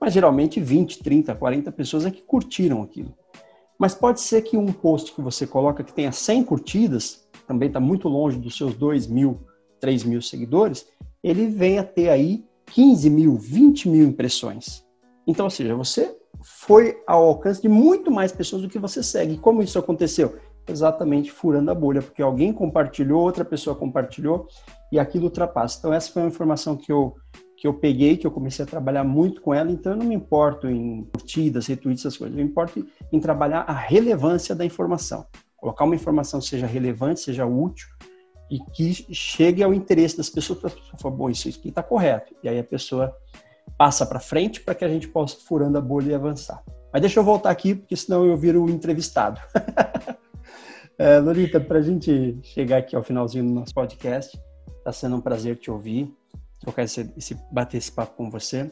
mas 0.00 0.14
geralmente 0.14 0.58
20, 0.58 1.02
30, 1.02 1.34
40 1.34 1.70
pessoas 1.72 2.06
é 2.06 2.10
que 2.10 2.22
curtiram 2.22 2.82
aquilo. 2.82 3.14
Mas 3.78 3.94
pode 3.94 4.20
ser 4.20 4.42
que 4.42 4.56
um 4.56 4.72
post 4.72 5.12
que 5.12 5.20
você 5.20 5.46
coloca 5.46 5.84
que 5.84 5.92
tenha 5.92 6.12
100 6.12 6.44
curtidas, 6.44 7.28
também 7.46 7.68
está 7.68 7.80
muito 7.80 8.08
longe 8.08 8.38
dos 8.38 8.56
seus 8.56 8.74
2 8.74 9.06
mil, 9.06 9.40
3 9.80 10.04
mil 10.04 10.22
seguidores, 10.22 10.86
ele 11.22 11.46
venha 11.46 11.82
ter 11.82 12.08
aí 12.08 12.44
15 12.66 13.10
mil, 13.10 13.36
20 13.36 13.88
mil 13.88 14.06
impressões. 14.06 14.84
Então, 15.26 15.46
ou 15.46 15.50
seja, 15.50 15.74
você 15.74 16.16
foi 16.42 17.02
ao 17.06 17.24
alcance 17.24 17.60
de 17.60 17.68
muito 17.68 18.10
mais 18.10 18.32
pessoas 18.32 18.62
do 18.62 18.68
que 18.68 18.78
você 18.78 19.02
segue. 19.02 19.38
Como 19.38 19.62
isso 19.62 19.78
aconteceu? 19.78 20.38
Exatamente 20.68 21.30
furando 21.30 21.70
a 21.70 21.74
bolha, 21.74 22.02
porque 22.02 22.22
alguém 22.22 22.52
compartilhou, 22.52 23.22
outra 23.22 23.44
pessoa 23.44 23.74
compartilhou 23.76 24.46
e 24.92 24.98
aquilo 24.98 25.24
ultrapassa. 25.24 25.78
Então, 25.78 25.92
essa 25.92 26.12
foi 26.12 26.22
uma 26.22 26.28
informação 26.28 26.76
que 26.76 26.92
eu 26.92 27.14
que 27.60 27.66
eu 27.66 27.74
peguei, 27.74 28.16
que 28.16 28.26
eu 28.26 28.30
comecei 28.30 28.64
a 28.64 28.66
trabalhar 28.66 29.04
muito 29.04 29.42
com 29.42 29.52
ela, 29.52 29.70
então 29.70 29.92
eu 29.92 29.98
não 29.98 30.06
me 30.06 30.14
importo 30.14 30.66
em 30.66 31.04
curtidas, 31.12 31.66
retweets, 31.66 32.00
essas 32.00 32.16
coisas. 32.16 32.34
Eu 32.34 32.42
me 32.42 32.50
importo 32.50 32.86
em 33.12 33.20
trabalhar 33.20 33.66
a 33.68 33.74
relevância 33.74 34.54
da 34.54 34.64
informação. 34.64 35.26
Colocar 35.58 35.84
uma 35.84 35.94
informação 35.94 36.40
seja 36.40 36.66
relevante, 36.66 37.20
seja 37.20 37.44
útil 37.44 37.86
e 38.50 38.58
que 38.72 39.14
chegue 39.14 39.62
ao 39.62 39.74
interesse 39.74 40.16
das 40.16 40.30
pessoas 40.30 40.58
para 40.58 40.68
a 40.70 40.72
pessoa 40.72 40.98
falar, 40.98 41.14
bom, 41.14 41.28
isso 41.28 41.50
aqui 41.50 41.68
está 41.68 41.82
correto. 41.82 42.34
E 42.42 42.48
aí 42.48 42.58
a 42.58 42.64
pessoa 42.64 43.14
passa 43.76 44.06
para 44.06 44.18
frente 44.18 44.62
para 44.62 44.74
que 44.74 44.84
a 44.84 44.88
gente 44.88 45.06
possa 45.06 45.36
furando 45.46 45.76
a 45.76 45.82
bolha 45.82 46.12
e 46.12 46.14
avançar. 46.14 46.64
Mas 46.90 47.02
deixa 47.02 47.20
eu 47.20 47.24
voltar 47.24 47.50
aqui, 47.50 47.74
porque 47.74 47.94
senão 47.94 48.24
eu 48.24 48.38
viro 48.38 48.64
o 48.64 48.70
entrevistado. 48.70 49.38
é, 50.96 51.18
Lolita, 51.18 51.60
para 51.60 51.80
a 51.80 51.82
gente 51.82 52.38
chegar 52.42 52.78
aqui 52.78 52.96
ao 52.96 53.02
finalzinho 53.02 53.44
do 53.44 53.52
nosso 53.52 53.74
podcast, 53.74 54.40
está 54.78 54.92
sendo 54.92 55.16
um 55.16 55.20
prazer 55.20 55.58
te 55.58 55.70
ouvir 55.70 56.18
trocar 56.60 56.84
esse, 56.84 57.12
esse, 57.16 57.34
bater 57.50 57.78
esse 57.78 57.90
papo 57.90 58.16
com 58.16 58.30
você. 58.30 58.70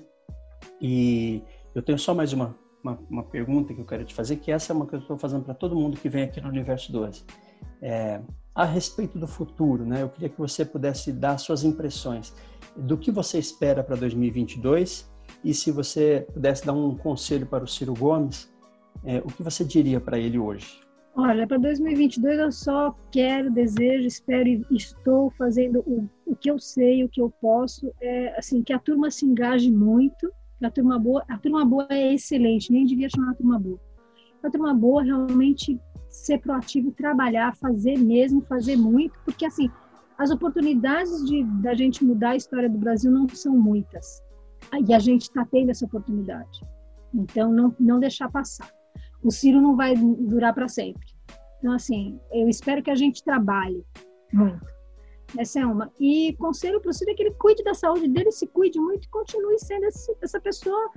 E 0.81 1.43
eu 1.75 1.83
tenho 1.83 1.99
só 1.99 2.15
mais 2.15 2.33
uma, 2.33 2.55
uma, 2.83 2.99
uma 3.11 3.23
pergunta 3.25 3.75
que 3.75 3.81
eu 3.81 3.87
quero 3.87 4.05
te 4.05 4.15
fazer, 4.15 4.37
que 4.37 4.53
essa 4.53 4.73
é 4.73 4.77
uma 4.77 4.87
que 4.87 4.95
eu 4.95 5.01
estou 5.01 5.19
fazendo 5.19 5.45
para 5.45 5.55
todo 5.55 5.75
mundo 5.75 5.99
que 5.99 6.09
vem 6.09 6.25
aqui 6.25 6.41
no 6.41 6.49
Universo 6.49 6.93
12. 6.93 7.25
É, 7.81 8.21
a 8.55 8.65
respeito 8.65 9.19
do 9.19 9.27
futuro, 9.27 9.85
né? 9.85 10.03
Eu 10.03 10.09
queria 10.09 10.29
que 10.29 10.39
você 10.39 10.65
pudesse 10.65 11.13
dar 11.13 11.39
suas 11.39 11.65
impressões 11.65 12.35
do 12.77 12.99
que 12.99 13.11
você 13.11 13.39
espera 13.39 13.83
para 13.83 13.97
2022 13.97 15.11
e 15.45 15.55
se 15.55 15.71
você 15.71 16.27
pudesse 16.33 16.67
dar 16.67 16.73
um 16.73 16.97
conselho 16.97 17.47
para 17.47 17.65
o 17.65 17.69
Ciro 17.69 17.95
Gomes, 17.95 18.53
é, 19.05 19.19
o 19.19 19.27
que 19.27 19.43
você 19.43 19.65
diria 19.65 20.01
para 20.01 20.19
ele 20.19 20.39
hoje? 20.39 20.81
Olha, 21.21 21.49
para 21.49 21.59
2022 21.59 22.39
eu 22.39 22.53
só 22.53 22.95
quero, 23.11 23.51
desejo, 23.51 24.07
espero 24.07 24.49
e 24.49 24.65
estou 24.71 25.33
fazendo 25.33 25.81
o, 25.81 26.09
o 26.25 26.37
que 26.37 26.49
eu 26.49 26.61
sei, 26.61 27.03
o 27.03 27.09
que 27.09 27.21
eu 27.21 27.29
posso, 27.41 27.93
é 28.01 28.39
assim 28.39 28.63
que 28.63 28.73
a 28.73 28.79
turma 28.79 29.11
se 29.11 29.27
engaje 29.27 29.69
muito. 29.69 30.33
A 30.63 30.71
turma 30.71 30.97
boa, 30.97 31.25
a 31.29 31.37
turma 31.37 31.65
boa 31.65 31.89
é 31.91 32.15
excelente, 32.15 32.71
nem 32.71 32.87
devia 32.87 33.09
chamar 33.09 33.33
a 33.33 33.35
turma 33.35 33.59
boa. 33.59 33.81
A 34.45 34.49
turma 34.49 34.73
boa 34.73 35.03
realmente 35.03 35.77
ser 36.09 36.39
proativo, 36.39 36.93
trabalhar, 36.93 37.53
fazer 37.57 37.99
mesmo, 37.99 38.41
fazer 38.43 38.77
muito, 38.77 39.19
porque 39.25 39.45
assim 39.45 39.69
as 40.17 40.31
oportunidades 40.31 41.25
de 41.25 41.43
da 41.61 41.75
gente 41.75 42.05
mudar 42.05 42.31
a 42.31 42.37
história 42.37 42.71
do 42.71 42.79
Brasil 42.79 43.11
não 43.11 43.29
são 43.29 43.59
muitas 43.59 44.23
e 44.89 44.95
a 44.95 45.01
gente 45.01 45.23
está 45.23 45.45
tendo 45.45 45.73
essa 45.73 45.85
oportunidade. 45.85 46.61
Então 47.13 47.53
não 47.53 47.75
não 47.81 47.99
deixar 47.99 48.31
passar 48.31 48.71
o 49.23 49.31
Ciro 49.31 49.61
não 49.61 49.77
vai 49.77 49.95
durar 49.95 50.55
para 50.55 50.69
sempre. 50.69 51.08
Então, 51.59 51.73
assim, 51.73 52.19
eu 52.33 52.49
espero 52.49 52.83
que 52.83 52.91
a 52.91 52.95
gente 52.95 53.23
trabalhe 53.23 53.85
muito. 54.33 54.67
Essa 55.37 55.61
é 55.61 55.67
uma. 55.67 55.93
E 56.01 56.35
conselho 56.39 56.81
para 56.81 56.91
o 56.91 56.95
Ciro 56.95 57.11
é 57.11 57.15
que 57.15 57.23
ele 57.23 57.35
cuide 57.35 57.63
da 57.63 57.75
saúde 57.75 58.09
dele, 58.09 58.33
se 58.33 58.47
cuide 58.47 58.81
muito 58.81 59.05
e 59.05 59.11
continue 59.11 59.59
sendo 59.59 59.85
esse, 59.85 60.17
essa 60.23 60.41
pessoa 60.41 60.91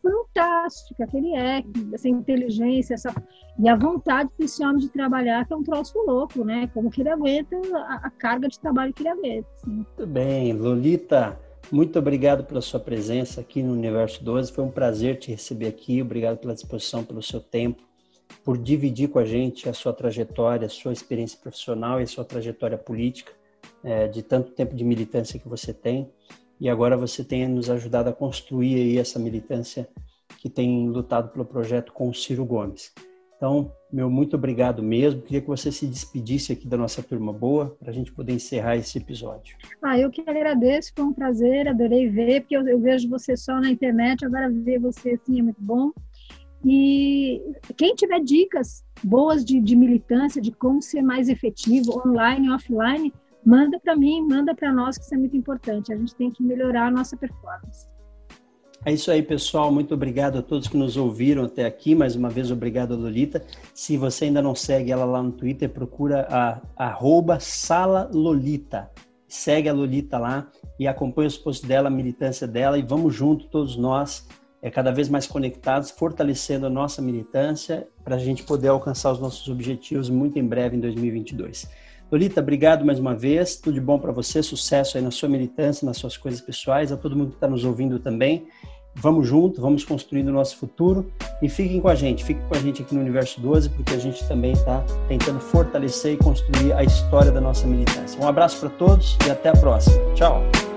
fantástica 0.00 1.06
que 1.06 1.16
ele 1.16 1.34
é, 1.34 1.64
essa 1.92 2.08
inteligência, 2.08 2.94
essa 2.94 3.12
e 3.58 3.68
a 3.68 3.74
vontade 3.74 4.30
desse 4.38 4.62
homem 4.64 4.78
de 4.78 4.88
trabalhar, 4.90 5.46
que 5.46 5.52
é 5.52 5.56
um 5.56 5.62
troço 5.62 5.98
louco, 5.98 6.44
né? 6.44 6.68
Como 6.74 6.90
que 6.90 7.00
ele 7.00 7.08
aguenta 7.08 7.56
a, 7.74 8.06
a 8.06 8.10
carga 8.10 8.48
de 8.48 8.60
trabalho 8.60 8.92
que 8.92 9.02
ele 9.02 9.08
aguenta. 9.08 9.48
Assim. 9.54 9.70
Muito 9.70 10.06
bem, 10.06 10.52
Lolita. 10.52 11.38
Muito 11.72 11.98
obrigado 11.98 12.44
pela 12.44 12.60
sua 12.60 12.78
presença 12.78 13.40
aqui 13.40 13.62
no 13.62 13.72
Universo 13.72 14.22
12. 14.22 14.52
Foi 14.52 14.64
um 14.64 14.70
prazer 14.70 15.18
te 15.18 15.30
receber 15.30 15.66
aqui. 15.66 16.02
Obrigado 16.02 16.38
pela 16.38 16.54
disposição, 16.54 17.02
pelo 17.02 17.22
seu 17.22 17.40
tempo, 17.40 17.82
por 18.44 18.58
dividir 18.58 19.08
com 19.08 19.18
a 19.18 19.24
gente 19.24 19.68
a 19.68 19.72
sua 19.72 19.92
trajetória, 19.92 20.66
a 20.66 20.70
sua 20.70 20.92
experiência 20.92 21.38
profissional 21.38 21.98
e 21.98 22.04
a 22.04 22.06
sua 22.06 22.24
trajetória 22.24 22.76
política, 22.76 23.32
é, 23.82 24.06
de 24.06 24.22
tanto 24.22 24.52
tempo 24.52 24.74
de 24.74 24.84
militância 24.84 25.40
que 25.40 25.48
você 25.48 25.72
tem. 25.72 26.10
E 26.60 26.68
agora 26.68 26.96
você 26.96 27.24
tem 27.24 27.48
nos 27.48 27.70
ajudado 27.70 28.10
a 28.10 28.12
construir 28.12 28.76
aí 28.76 28.98
essa 28.98 29.18
militância 29.18 29.88
que 30.38 30.48
tem 30.48 30.88
lutado 30.88 31.30
pelo 31.30 31.44
projeto 31.44 31.92
com 31.92 32.08
o 32.08 32.14
Ciro 32.14 32.44
Gomes. 32.44 32.92
Então, 33.36 33.72
meu 33.92 34.08
muito 34.08 34.36
obrigado 34.36 34.82
mesmo. 34.82 35.22
Queria 35.22 35.40
que 35.40 35.48
você 35.48 35.72
se 35.72 35.86
despedisse 35.86 36.52
aqui 36.52 36.68
da 36.68 36.76
nossa 36.76 37.02
turma 37.02 37.32
boa 37.32 37.76
para 37.80 37.90
a 37.90 37.92
gente 37.92 38.12
poder 38.12 38.32
encerrar 38.32 38.76
esse 38.76 38.98
episódio. 38.98 39.56
Ah, 39.82 39.98
eu 39.98 40.10
que 40.10 40.22
agradeço, 40.22 40.92
foi 40.94 41.04
um 41.04 41.12
prazer, 41.12 41.68
adorei 41.68 42.08
ver, 42.08 42.42
porque 42.42 42.56
eu, 42.56 42.66
eu 42.66 42.78
vejo 42.78 43.08
você 43.08 43.36
só 43.36 43.60
na 43.60 43.70
internet, 43.70 44.24
agora 44.24 44.50
ver 44.50 44.78
você 44.78 45.10
assim 45.10 45.40
é 45.40 45.42
muito 45.42 45.60
bom. 45.60 45.90
E 46.64 47.42
quem 47.76 47.94
tiver 47.94 48.20
dicas 48.20 48.84
boas 49.02 49.44
de, 49.44 49.60
de 49.60 49.76
militância, 49.76 50.40
de 50.40 50.50
como 50.50 50.80
ser 50.80 51.02
mais 51.02 51.28
efetivo, 51.28 52.02
online 52.06 52.50
offline, 52.50 53.12
manda 53.44 53.78
para 53.78 53.94
mim, 53.94 54.26
manda 54.26 54.54
para 54.54 54.72
nós, 54.72 54.96
que 54.96 55.04
isso 55.04 55.14
é 55.14 55.18
muito 55.18 55.36
importante. 55.36 55.92
A 55.92 55.96
gente 55.96 56.14
tem 56.14 56.30
que 56.30 56.42
melhorar 56.42 56.86
a 56.86 56.90
nossa 56.90 57.16
performance. 57.16 57.86
É 58.86 58.92
isso 58.92 59.10
aí, 59.10 59.22
pessoal. 59.22 59.72
Muito 59.72 59.94
obrigado 59.94 60.38
a 60.38 60.42
todos 60.42 60.68
que 60.68 60.76
nos 60.76 60.96
ouviram 60.96 61.44
até 61.44 61.64
aqui. 61.64 61.94
Mais 61.94 62.14
uma 62.16 62.28
vez, 62.28 62.50
obrigado 62.50 62.94
Lolita. 62.94 63.42
Se 63.72 63.96
você 63.96 64.26
ainda 64.26 64.42
não 64.42 64.54
segue 64.54 64.92
ela 64.92 65.06
lá 65.06 65.22
no 65.22 65.32
Twitter, 65.32 65.70
procura 65.70 66.28
a 66.30 66.60
arroba 66.76 67.40
Sala 67.40 68.10
Lolita. 68.12 68.90
Segue 69.26 69.70
a 69.70 69.72
Lolita 69.72 70.18
lá 70.18 70.50
e 70.78 70.86
acompanha 70.86 71.28
os 71.28 71.38
posts 71.38 71.66
dela, 71.66 71.88
a 71.88 71.90
militância 71.90 72.46
dela 72.46 72.78
e 72.78 72.82
vamos 72.82 73.14
junto, 73.14 73.48
todos 73.48 73.74
nós, 73.76 74.28
é, 74.64 74.70
cada 74.70 74.90
vez 74.90 75.10
mais 75.10 75.26
conectados, 75.26 75.90
fortalecendo 75.90 76.66
a 76.66 76.70
nossa 76.70 77.02
militância 77.02 77.86
para 78.02 78.16
a 78.16 78.18
gente 78.18 78.42
poder 78.44 78.68
alcançar 78.68 79.12
os 79.12 79.20
nossos 79.20 79.46
objetivos 79.48 80.08
muito 80.08 80.38
em 80.38 80.46
breve, 80.46 80.74
em 80.74 80.80
2022. 80.80 81.68
Lolita, 82.10 82.40
obrigado 82.40 82.82
mais 82.82 82.98
uma 82.98 83.14
vez. 83.14 83.56
Tudo 83.56 83.74
de 83.74 83.80
bom 83.80 83.98
para 83.98 84.10
você, 84.10 84.42
sucesso 84.42 84.96
aí 84.96 85.04
na 85.04 85.10
sua 85.10 85.28
militância, 85.28 85.84
nas 85.84 85.98
suas 85.98 86.16
coisas 86.16 86.40
pessoais, 86.40 86.90
a 86.90 86.96
todo 86.96 87.14
mundo 87.14 87.30
que 87.30 87.36
está 87.36 87.46
nos 87.46 87.62
ouvindo 87.62 87.98
também. 87.98 88.46
Vamos 88.94 89.28
junto, 89.28 89.60
vamos 89.60 89.84
construindo 89.84 90.28
o 90.28 90.32
nosso 90.32 90.56
futuro 90.56 91.12
e 91.42 91.48
fiquem 91.48 91.78
com 91.80 91.88
a 91.88 91.94
gente, 91.94 92.24
fiquem 92.24 92.42
com 92.48 92.54
a 92.54 92.60
gente 92.60 92.80
aqui 92.80 92.94
no 92.94 93.02
Universo 93.02 93.40
12, 93.42 93.68
porque 93.68 93.92
a 93.92 93.98
gente 93.98 94.26
também 94.26 94.52
está 94.52 94.82
tentando 95.08 95.40
fortalecer 95.40 96.14
e 96.14 96.16
construir 96.16 96.72
a 96.72 96.82
história 96.82 97.30
da 97.30 97.40
nossa 97.40 97.66
militância. 97.66 98.18
Um 98.18 98.28
abraço 98.28 98.60
para 98.60 98.70
todos 98.70 99.18
e 99.26 99.30
até 99.30 99.50
a 99.50 99.52
próxima. 99.52 99.96
Tchau! 100.14 100.73